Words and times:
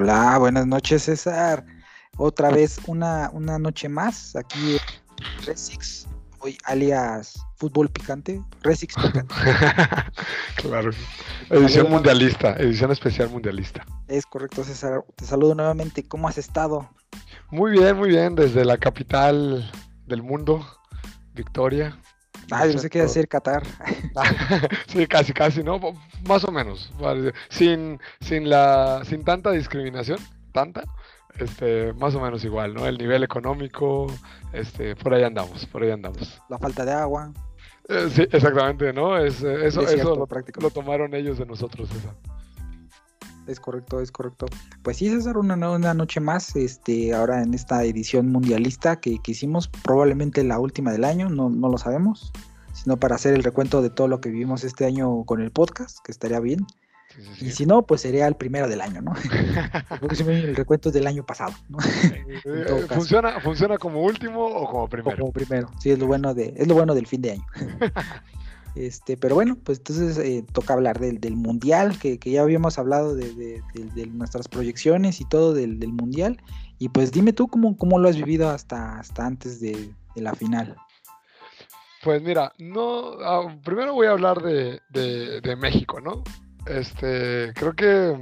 Hola, 0.00 0.38
buenas 0.38 0.64
noches 0.64 1.02
César. 1.02 1.66
Otra 2.18 2.50
vez 2.50 2.78
una, 2.86 3.30
una 3.32 3.58
noche 3.58 3.88
más 3.88 4.36
aquí 4.36 4.76
en 4.76 5.44
Resix, 5.44 6.06
hoy 6.38 6.56
alias 6.66 7.44
Fútbol 7.56 7.88
Picante, 7.88 8.40
Resix 8.62 8.94
Picante. 8.94 9.34
claro. 10.62 10.92
Edición 11.50 11.90
mundialista, 11.90 12.52
edición 12.58 12.92
especial 12.92 13.28
mundialista. 13.30 13.84
Es 14.06 14.24
correcto 14.24 14.62
César, 14.62 15.02
te 15.16 15.24
saludo 15.24 15.56
nuevamente. 15.56 16.06
¿Cómo 16.06 16.28
has 16.28 16.38
estado? 16.38 16.88
Muy 17.50 17.72
bien, 17.72 17.96
muy 17.96 18.10
bien, 18.10 18.36
desde 18.36 18.64
la 18.64 18.78
capital 18.78 19.68
del 20.06 20.22
mundo, 20.22 20.64
Victoria. 21.34 21.98
Ah, 22.50 22.66
yo 22.66 22.72
pensé 22.72 22.88
que 22.88 23.06
ser 23.08 23.28
Qatar. 23.28 23.62
sí, 24.88 25.06
casi, 25.06 25.32
casi, 25.32 25.62
¿no? 25.62 25.78
Más 26.26 26.44
o 26.44 26.52
menos. 26.52 26.92
Sin, 27.50 28.00
sin, 28.20 28.48
la, 28.48 29.02
sin 29.04 29.24
tanta 29.24 29.50
discriminación, 29.50 30.18
tanta, 30.52 30.84
este, 31.38 31.92
más 31.94 32.14
o 32.14 32.20
menos 32.20 32.44
igual, 32.44 32.74
¿no? 32.74 32.86
El 32.86 32.96
nivel 32.96 33.22
económico, 33.22 34.06
este, 34.52 34.96
por 34.96 35.14
ahí 35.14 35.24
andamos, 35.24 35.66
por 35.66 35.82
ahí 35.82 35.90
andamos. 35.90 36.40
La 36.48 36.58
falta 36.58 36.84
de 36.84 36.92
agua. 36.92 37.32
Eh, 37.88 38.08
sí, 38.10 38.22
exactamente, 38.30 38.92
¿no? 38.92 39.18
Es, 39.18 39.42
eh, 39.42 39.66
eso 39.66 39.82
eso 39.82 40.14
lo, 40.14 40.28
lo, 40.60 40.70
tomaron 40.70 41.14
ellos 41.14 41.38
de 41.38 41.46
nosotros, 41.46 41.90
esa 41.90 42.14
es 43.48 43.60
correcto, 43.60 44.00
es 44.00 44.12
correcto. 44.12 44.46
Pues 44.82 44.98
sí, 44.98 45.08
César, 45.08 45.38
una, 45.38 45.54
una 45.54 45.94
noche 45.94 46.20
más, 46.20 46.54
este, 46.56 47.14
ahora 47.14 47.42
en 47.42 47.54
esta 47.54 47.82
edición 47.84 48.30
mundialista 48.30 49.00
que, 49.00 49.18
hicimos, 49.26 49.68
probablemente 49.68 50.44
la 50.44 50.58
última 50.58 50.92
del 50.92 51.04
año, 51.04 51.28
no, 51.28 51.50
no 51.50 51.68
lo 51.68 51.78
sabemos, 51.78 52.32
sino 52.72 52.98
para 52.98 53.16
hacer 53.16 53.34
el 53.34 53.42
recuento 53.42 53.82
de 53.82 53.90
todo 53.90 54.08
lo 54.08 54.20
que 54.20 54.30
vivimos 54.30 54.64
este 54.64 54.84
año 54.84 55.24
con 55.24 55.40
el 55.40 55.50
podcast, 55.50 55.98
que 56.04 56.12
estaría 56.12 56.40
bien. 56.40 56.66
Y 57.40 57.50
si 57.50 57.66
no, 57.66 57.82
pues 57.82 58.02
sería 58.02 58.28
el 58.28 58.36
primero 58.36 58.68
del 58.68 58.80
año, 58.80 59.00
¿no? 59.00 59.14
el 60.28 60.54
recuento 60.54 60.90
del 60.90 61.06
año 61.06 61.24
pasado, 61.24 61.52
¿no? 61.68 61.78
Eh, 62.44 62.86
¿Funciona, 62.88 63.40
¿Funciona 63.40 63.78
como 63.78 64.02
último 64.02 64.46
o 64.46 64.70
como 64.70 64.88
primero? 64.88 65.16
como 65.18 65.32
primero, 65.32 65.70
sí, 65.80 65.90
es 65.90 65.98
lo 65.98 66.06
bueno 66.06 66.34
de, 66.34 66.54
es 66.56 66.68
lo 66.68 66.74
bueno 66.74 66.94
del 66.94 67.06
fin 67.06 67.20
de 67.22 67.32
año. 67.32 67.46
Este, 68.74 69.16
pero 69.16 69.34
bueno, 69.34 69.56
pues 69.64 69.78
entonces 69.78 70.18
eh, 70.18 70.44
toca 70.52 70.74
hablar 70.74 70.98
del, 71.00 71.20
del 71.20 71.34
mundial, 71.34 71.98
que, 71.98 72.18
ya 72.18 72.42
habíamos 72.42 72.78
hablado 72.78 73.14
de, 73.14 73.62
nuestras 74.12 74.48
proyecciones 74.48 75.20
y 75.20 75.24
todo 75.24 75.54
del, 75.54 75.78
mundial. 75.88 76.40
Y 76.78 76.90
pues 76.90 77.10
dime 77.12 77.32
tú 77.32 77.48
cómo, 77.48 77.76
cómo 77.76 77.98
lo 77.98 78.08
has 78.08 78.16
vivido 78.16 78.50
hasta, 78.50 78.98
hasta 78.98 79.26
antes 79.26 79.60
de, 79.60 79.92
la 80.14 80.34
final. 80.34 80.76
Pues 82.02 82.22
mira, 82.22 82.52
no, 82.58 83.12
ah, 83.20 83.56
primero 83.64 83.94
voy 83.94 84.08
a 84.08 84.12
hablar 84.12 84.42
de, 84.42 85.56
México, 85.58 86.00
¿no? 86.00 86.22
Este, 86.66 87.52
creo 87.54 87.74
que 87.74 88.18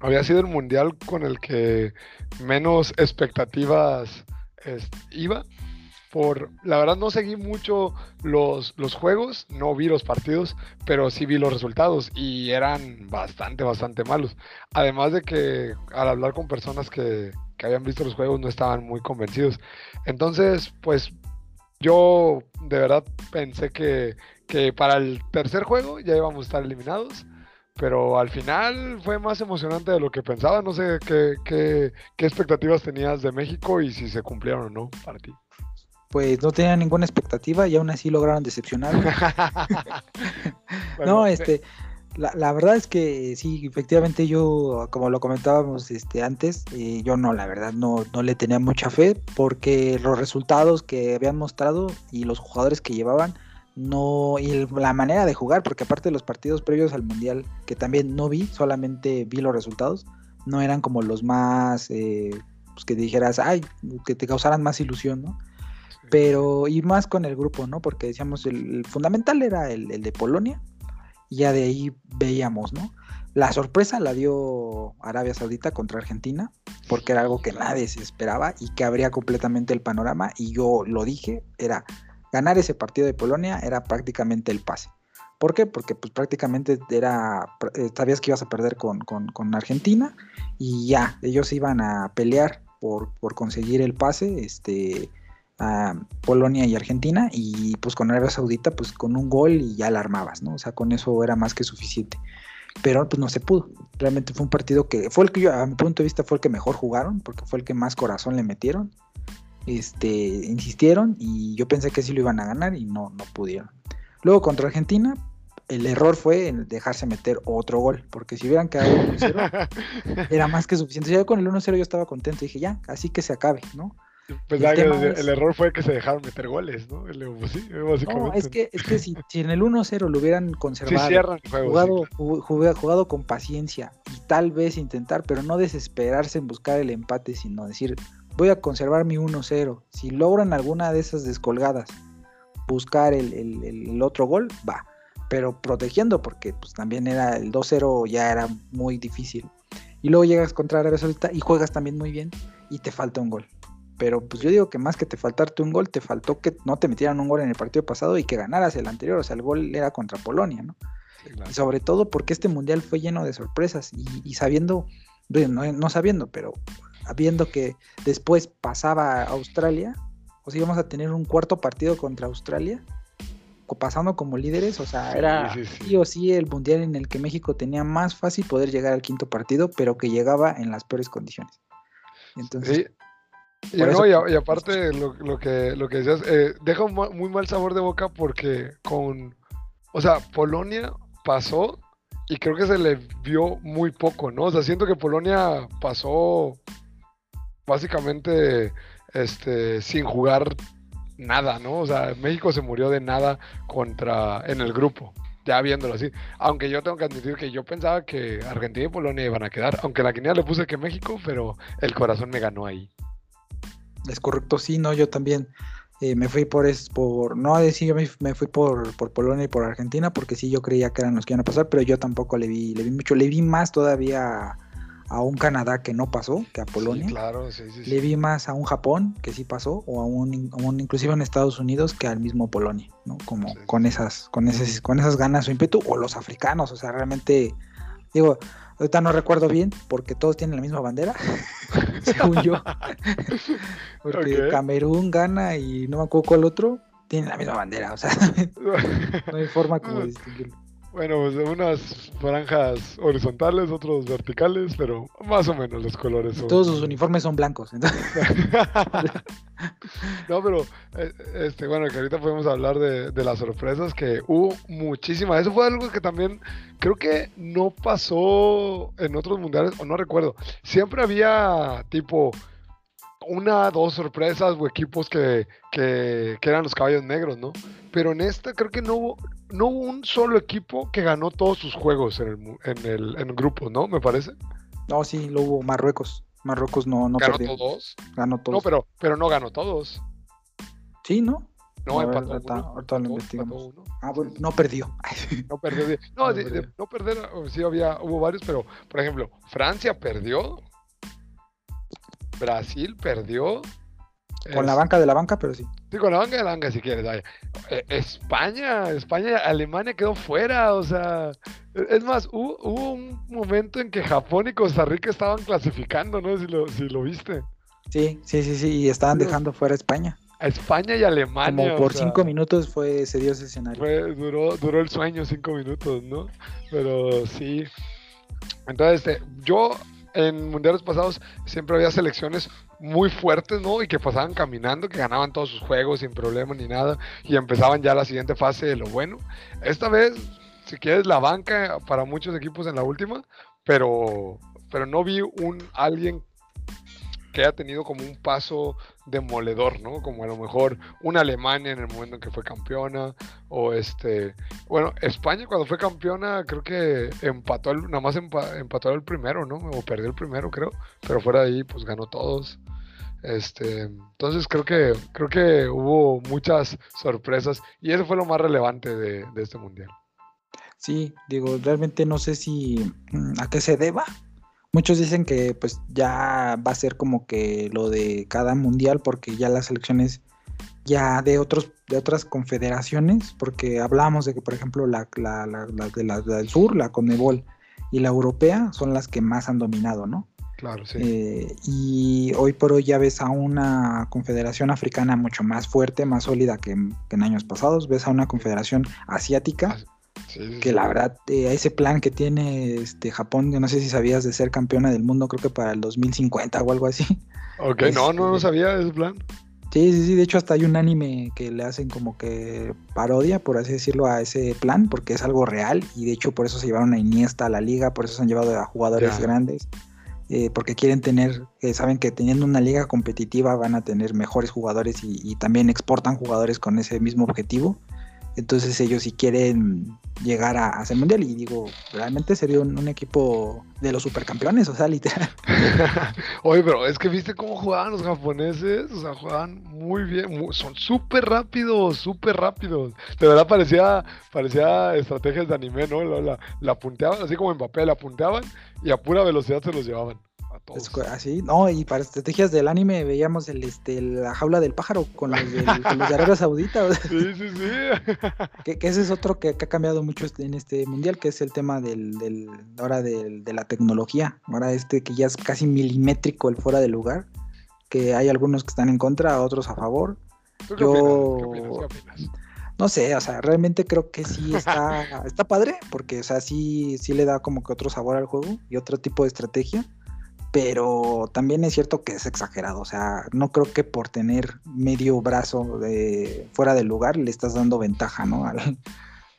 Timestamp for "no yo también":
214.78-215.48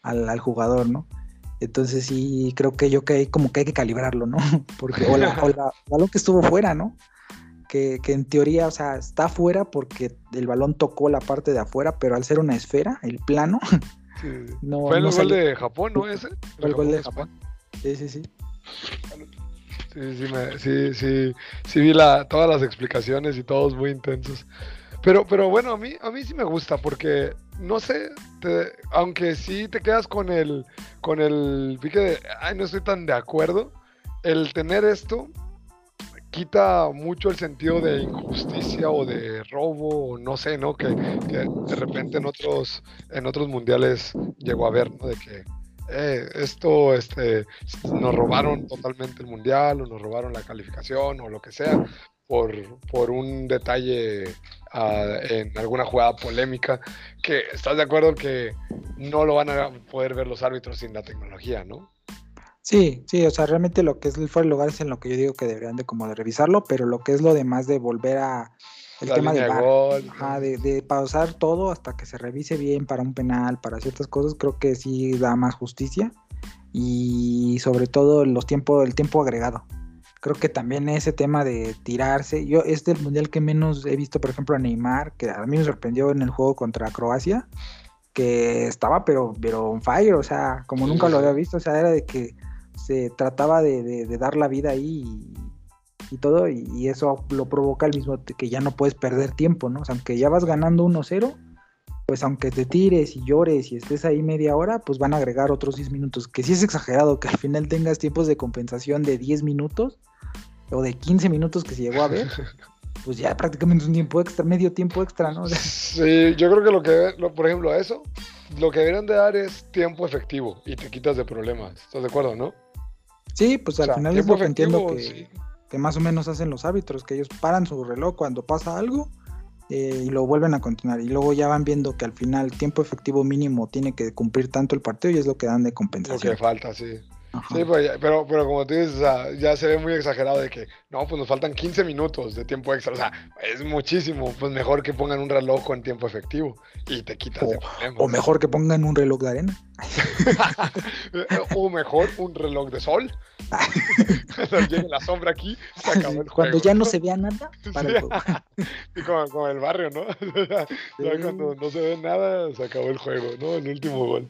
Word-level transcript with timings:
Al, 0.02 0.40
jugador, 0.40 0.90
¿no? 0.90 1.06
Entonces 1.60 2.08
sí, 2.08 2.52
creo 2.56 2.74
que 2.74 2.90
yo 2.90 3.06
que 3.06 3.14
hay 3.14 3.28
como 3.28 3.52
que 3.52 3.62
hay 3.62 3.66
que 3.66 3.74
calibrarlo, 3.74 4.26
¿no? 4.26 4.38
Porque, 4.80 5.06
o, 5.06 5.16
la, 5.16 5.36
balón 5.88 6.10
que 6.10 6.18
estuvo 6.18 6.42
fuera, 6.42 6.74
¿no? 6.74 6.98
Que, 7.70 8.00
que, 8.02 8.14
en 8.14 8.26
teoría, 8.26 8.68
o 8.68 8.72
sea, 8.72 8.98
está 8.98 9.30
fuera 9.30 9.66
porque 9.66 10.16
el 10.34 10.46
balón 10.46 10.76
tocó 10.76 11.10
la 11.10 11.20
parte 11.20 11.54
de 11.54 11.60
afuera, 11.60 11.98
pero 11.98 12.16
al 12.16 12.24
ser 12.24 12.38
una 12.38 12.56
esfera, 12.56 13.00
el 13.02 13.18
plano, 13.18 13.60
Fue 14.88 14.98
el 14.98 15.12
gol 15.12 15.28
de 15.30 15.56
Japón, 15.56 15.94
¿no? 15.94 16.08
Ese. 16.08 16.30
Fue 16.60 16.70
el 16.70 16.74
gol 16.74 16.92
de 16.92 17.04
Japón. 17.04 17.30
Sí, 17.82 17.96
sí, 17.96 18.10
sí. 18.10 18.22
Sí, 19.94 20.18
sí, 20.18 20.28
sí, 20.58 20.94
sí, 20.94 21.34
sí, 21.68 21.80
vi 21.80 21.94
la, 21.94 22.28
todas 22.28 22.50
las 22.50 22.64
explicaciones 22.64 23.38
y 23.38 23.44
todos 23.44 23.76
muy 23.76 23.92
intensos. 23.92 24.48
Pero, 25.04 25.28
pero 25.28 25.50
bueno, 25.50 25.72
a 25.72 25.78
mí, 25.78 25.94
a 26.02 26.10
mí 26.10 26.24
sí 26.24 26.34
me 26.34 26.44
gusta 26.44 26.78
porque, 26.78 27.36
no 27.60 27.80
sé, 27.80 28.10
aunque 28.92 29.36
sí 29.36 29.68
te 29.68 29.82
quedas 29.82 30.08
con 30.08 30.30
el, 30.30 30.66
con 31.02 31.20
el 31.20 31.78
pique 31.82 32.00
de, 32.00 32.20
ay, 32.40 32.56
no 32.56 32.64
estoy 32.64 32.82
tan 32.82 33.06
de 33.06 33.14
acuerdo, 33.14 33.72
el 34.24 34.52
tener 34.54 34.84
esto 34.86 35.28
quita 36.32 36.90
mucho 36.92 37.30
el 37.30 37.36
sentido 37.36 37.80
de 37.80 38.02
injusticia 38.02 38.90
o 38.90 39.06
de 39.06 39.44
robo, 39.44 40.14
o 40.14 40.18
no 40.18 40.36
sé, 40.36 40.58
¿no? 40.58 40.74
Que, 40.74 40.96
que, 41.30 41.46
de 41.68 41.76
repente 41.76 42.18
en 42.18 42.26
otros, 42.26 42.82
en 43.12 43.28
otros 43.28 43.48
mundiales 43.48 44.14
llegó 44.40 44.66
a 44.66 44.72
ver, 44.72 44.90
¿no? 45.00 45.08
De 45.08 45.16
que 45.16 45.44
eh, 45.90 46.30
esto, 46.36 46.94
este, 46.94 47.46
nos 47.84 48.16
robaron 48.16 48.68
totalmente 48.68 49.22
el 49.22 49.28
mundial, 49.28 49.82
o 49.82 49.86
nos 49.86 50.02
robaron 50.02 50.34
la 50.34 50.42
calificación, 50.42 51.20
o 51.20 51.30
lo 51.30 51.42
que 51.42 51.52
sea, 51.52 51.86
por, 52.28 52.80
por 52.88 53.12
un 53.12 53.48
detalle 53.48 54.24
uh, 54.74 55.18
en 55.30 55.58
alguna 55.58 55.86
jugada 55.86 56.16
polémica, 56.16 56.80
que 57.22 57.44
estás 57.54 57.78
de 57.78 57.84
acuerdo 57.84 58.16
que 58.16 58.54
no 58.98 59.26
lo 59.26 59.36
van 59.36 59.50
a 59.50 59.70
poder 59.92 60.14
ver 60.14 60.28
los 60.28 60.42
árbitros 60.42 60.78
sin 60.80 60.94
la 60.94 61.04
tecnología, 61.04 61.64
¿no? 61.64 61.92
Sí, 62.62 63.04
sí, 63.08 63.26
o 63.26 63.30
sea, 63.30 63.46
realmente 63.46 63.84
lo 63.84 64.00
que 64.00 64.08
es 64.08 64.18
el 64.18 64.30
fuera 64.30 64.48
lugar 64.48 64.70
es 64.70 64.80
en 64.80 64.90
lo 64.90 65.00
que 65.00 65.10
yo 65.10 65.18
digo 65.18 65.34
que 65.34 65.48
deberían 65.48 65.76
de 65.76 65.84
como 65.84 66.08
de 66.08 66.16
revisarlo, 66.16 66.64
pero 66.64 66.86
lo 66.86 67.00
que 67.00 67.12
es 67.12 67.22
lo 67.22 67.34
demás 67.34 67.68
de 67.68 67.78
volver 67.78 68.20
a 68.20 68.54
el 69.04 69.14
tema 69.14 69.34
de, 69.34 69.48
bar, 69.48 70.42
de, 70.42 70.82
pausar 70.82 71.34
todo 71.34 71.72
hasta 71.72 71.96
que 71.96 72.06
se 72.06 72.18
revise 72.18 72.58
bien 72.58 72.86
para 72.86 73.02
un 73.02 73.14
penal, 73.14 73.60
para 73.60 73.80
ciertas 73.80 74.08
cosas, 74.08 74.36
creo 74.38 74.58
que 74.58 74.76
sí 74.76 75.18
da 75.18 75.36
más 75.36 75.56
justicia. 75.56 76.12
Y 76.72 77.60
sobre 77.60 77.86
todo 77.88 78.26
los 78.26 78.46
tiempos, 78.48 78.86
el 78.86 78.96
tiempo 78.96 79.22
agregado. 79.22 79.64
Creo 80.22 80.36
que 80.36 80.50
también 80.50 80.90
ese 80.90 81.14
tema 81.14 81.44
de 81.44 81.76
tirarse, 81.84 82.46
yo 82.46 82.62
es 82.62 82.84
del 82.86 83.00
mundial 83.02 83.30
que 83.30 83.42
menos 83.42 83.86
he 83.86 83.96
visto, 83.96 84.22
por 84.22 84.30
ejemplo, 84.32 84.56
a 84.56 84.60
Neymar, 84.60 85.14
que 85.18 85.30
a 85.30 85.46
mí 85.46 85.58
me 85.58 85.64
sorprendió 85.64 86.12
en 86.12 86.22
el 86.22 86.30
juego 86.30 86.56
contra 86.56 86.90
Croacia, 86.92 87.48
que 88.14 88.68
estaba 88.68 89.04
pero, 89.04 89.34
pero 89.42 89.70
on 89.70 89.82
fire, 89.82 90.14
o 90.14 90.24
sea, 90.24 90.64
como 90.66 90.88
nunca 90.88 91.10
lo 91.10 91.18
había 91.18 91.34
visto, 91.34 91.58
o 91.58 91.60
sea, 91.60 91.80
era 91.80 91.92
de 91.92 92.06
que 92.06 92.36
se 92.76 93.10
trataba 93.10 93.62
de, 93.62 94.06
dar 94.18 94.36
la 94.36 94.48
vida 94.48 94.72
ahí 94.72 95.04
y, 95.06 95.34
todo, 96.18 96.48
y, 96.48 96.88
eso 96.88 97.26
lo 97.30 97.46
provoca 97.46 97.86
el 97.86 97.96
mismo 97.96 98.20
que 98.38 98.50
ya 98.50 98.60
no 98.62 98.72
puedes 98.72 98.96
perder 98.96 99.32
tiempo, 99.32 99.70
¿no? 99.70 99.82
O 99.82 99.86
sea, 99.86 99.96
aunque 99.96 100.18
ya 100.18 100.30
vas 100.30 100.46
ganando 100.46 100.86
1-0, 100.86 101.36
pues 102.06 102.24
aunque 102.24 102.52
te 102.52 102.66
tires 102.66 103.16
y 103.16 103.26
llores 103.26 103.72
y 103.72 103.78
estés 103.78 104.06
ahí 104.06 104.22
media 104.22 104.56
hora, 104.56 104.80
pues 104.80 105.00
van 105.00 105.14
a 105.14 105.18
agregar 105.18 105.52
otros 105.52 105.76
10 105.76 105.92
minutos, 105.92 106.28
que 106.28 106.44
sí 106.44 106.54
es 106.54 106.64
exagerado 106.64 107.20
que 107.20 107.30
al 107.30 107.38
final 107.38 107.68
tengas 107.68 108.00
tiempos 108.00 108.28
de 108.28 108.38
compensación 108.38 109.04
de 109.04 109.18
10 109.18 109.44
minutos 109.44 110.00
o 110.72 110.82
de 110.82 110.94
15 110.94 111.30
minutos 111.30 111.64
que 111.64 111.76
se 111.76 111.84
llegó 111.84 112.04
a 112.04 112.08
ver. 112.08 112.28
pues 113.06 113.18
ya 113.18 113.36
prácticamente 113.36 113.84
es 113.84 113.88
un 113.88 113.94
tiempo 113.94 114.22
extra, 114.22 114.46
medio 114.46 114.72
tiempo 114.74 115.02
extra, 115.02 115.32
¿no? 115.32 115.48
sí, 115.48 116.36
yo 116.36 116.52
creo 116.52 116.64
que 116.64 116.72
lo 116.72 116.84
que, 116.84 117.32
por 117.32 117.48
ejemplo, 117.48 117.72
a 117.72 117.78
eso, 117.78 118.04
lo 118.60 118.72
que 118.72 118.80
deberían 118.80 119.06
de 119.06 119.16
dar 119.16 119.36
es 119.36 119.66
tiempo 119.72 120.06
efectivo 120.06 120.62
y 120.66 120.76
te 120.76 120.90
quitas 120.90 121.18
de 121.18 121.26
problemas. 121.26 121.74
¿Estás 121.82 122.02
de 122.02 122.08
acuerdo, 122.08 122.36
no? 122.36 122.54
Sí, 123.34 123.58
pues 123.58 123.80
al 123.80 123.96
final 123.96 124.18
es 124.18 124.28
lo 124.28 124.38
que 124.38 124.46
entiendo 124.46 124.88
que, 124.88 125.28
más 125.78 125.98
o 125.98 126.00
menos 126.00 126.28
hacen 126.28 126.50
los 126.50 126.66
árbitros, 126.66 127.04
que 127.04 127.16
ellos 127.16 127.30
paran 127.42 127.66
su 127.66 127.84
reloj 127.84 128.16
cuando 128.16 128.46
pasa 128.46 128.78
algo 128.78 129.10
eh, 129.70 130.04
y 130.06 130.10
lo 130.10 130.26
vuelven 130.26 130.54
a 130.54 130.62
continuar. 130.62 131.00
Y 131.00 131.08
luego 131.08 131.34
ya 131.34 131.48
van 131.48 131.64
viendo 131.64 131.98
que 131.98 132.06
al 132.06 132.14
final 132.14 132.46
el 132.46 132.52
tiempo 132.52 132.82
efectivo 132.82 133.24
mínimo 133.24 133.68
tiene 133.68 133.94
que 133.94 134.14
cumplir 134.14 134.50
tanto 134.50 134.76
el 134.76 134.82
partido 134.82 135.14
y 135.14 135.18
es 135.18 135.26
lo 135.26 135.38
que 135.38 135.48
dan 135.48 135.64
de 135.64 135.74
compensación. 135.74 136.32
Lo 136.32 136.38
que 136.38 136.44
falta, 136.44 136.74
sí. 136.74 137.00
Sí, 137.50 137.64
pues, 137.66 137.92
pero, 138.00 138.26
pero 138.28 138.46
como 138.46 138.66
tú 138.66 138.74
dices, 138.74 139.00
ya 139.40 139.58
se 139.58 139.68
ve 139.68 139.78
muy 139.78 139.94
exagerado 139.94 140.40
de 140.40 140.50
que, 140.50 140.68
no, 140.90 141.06
pues 141.08 141.20
nos 141.20 141.28
faltan 141.28 141.54
15 141.54 141.84
minutos 141.84 142.36
de 142.36 142.46
tiempo 142.46 142.74
extra. 142.74 142.94
O 142.94 142.96
sea, 142.96 143.12
es 143.42 143.64
muchísimo. 143.64 144.34
Pues 144.40 144.52
mejor 144.52 144.84
que 144.84 144.94
pongan 144.94 145.20
un 145.20 145.30
reloj 145.30 145.64
con 145.64 145.82
tiempo 145.82 146.08
efectivo 146.08 146.56
y 146.88 147.04
te 147.04 147.18
quitas 147.18 147.44
o, 147.44 147.60
problema. 147.60 148.00
O 148.00 148.08
mejor 148.08 148.40
que 148.40 148.48
pongan 148.48 148.84
un 148.84 148.96
reloj 148.96 149.20
de 149.22 149.30
arena. 149.30 149.58
o 151.56 151.70
mejor 151.70 152.10
un 152.18 152.34
reloj 152.34 152.70
de 152.70 152.80
sol. 152.80 153.12
Cuando 154.36 154.60
llegue 154.68 154.88
la 154.88 155.00
sombra 155.00 155.32
aquí, 155.32 155.58
se 155.76 155.92
acabó 155.92 156.22
el 156.22 156.30
juego. 156.30 156.36
Cuando 156.36 156.58
ya 156.60 156.74
no 156.74 156.86
se 156.86 157.00
vea 157.00 157.18
nada, 157.18 157.52
para 157.74 158.44
Y 158.96 159.02
como, 159.02 159.48
el 159.48 159.60
barrio, 159.60 159.90
¿no? 159.90 160.06
ya 160.46 160.66
cuando 161.22 161.56
no 161.56 161.70
se 161.70 161.82
ve 161.82 161.98
nada, 161.98 162.54
se 162.56 162.64
acabó 162.64 162.90
el 162.90 162.98
juego, 162.98 163.32
¿no? 163.40 163.56
El 163.56 163.68
último 163.68 164.06
gol. 164.06 164.30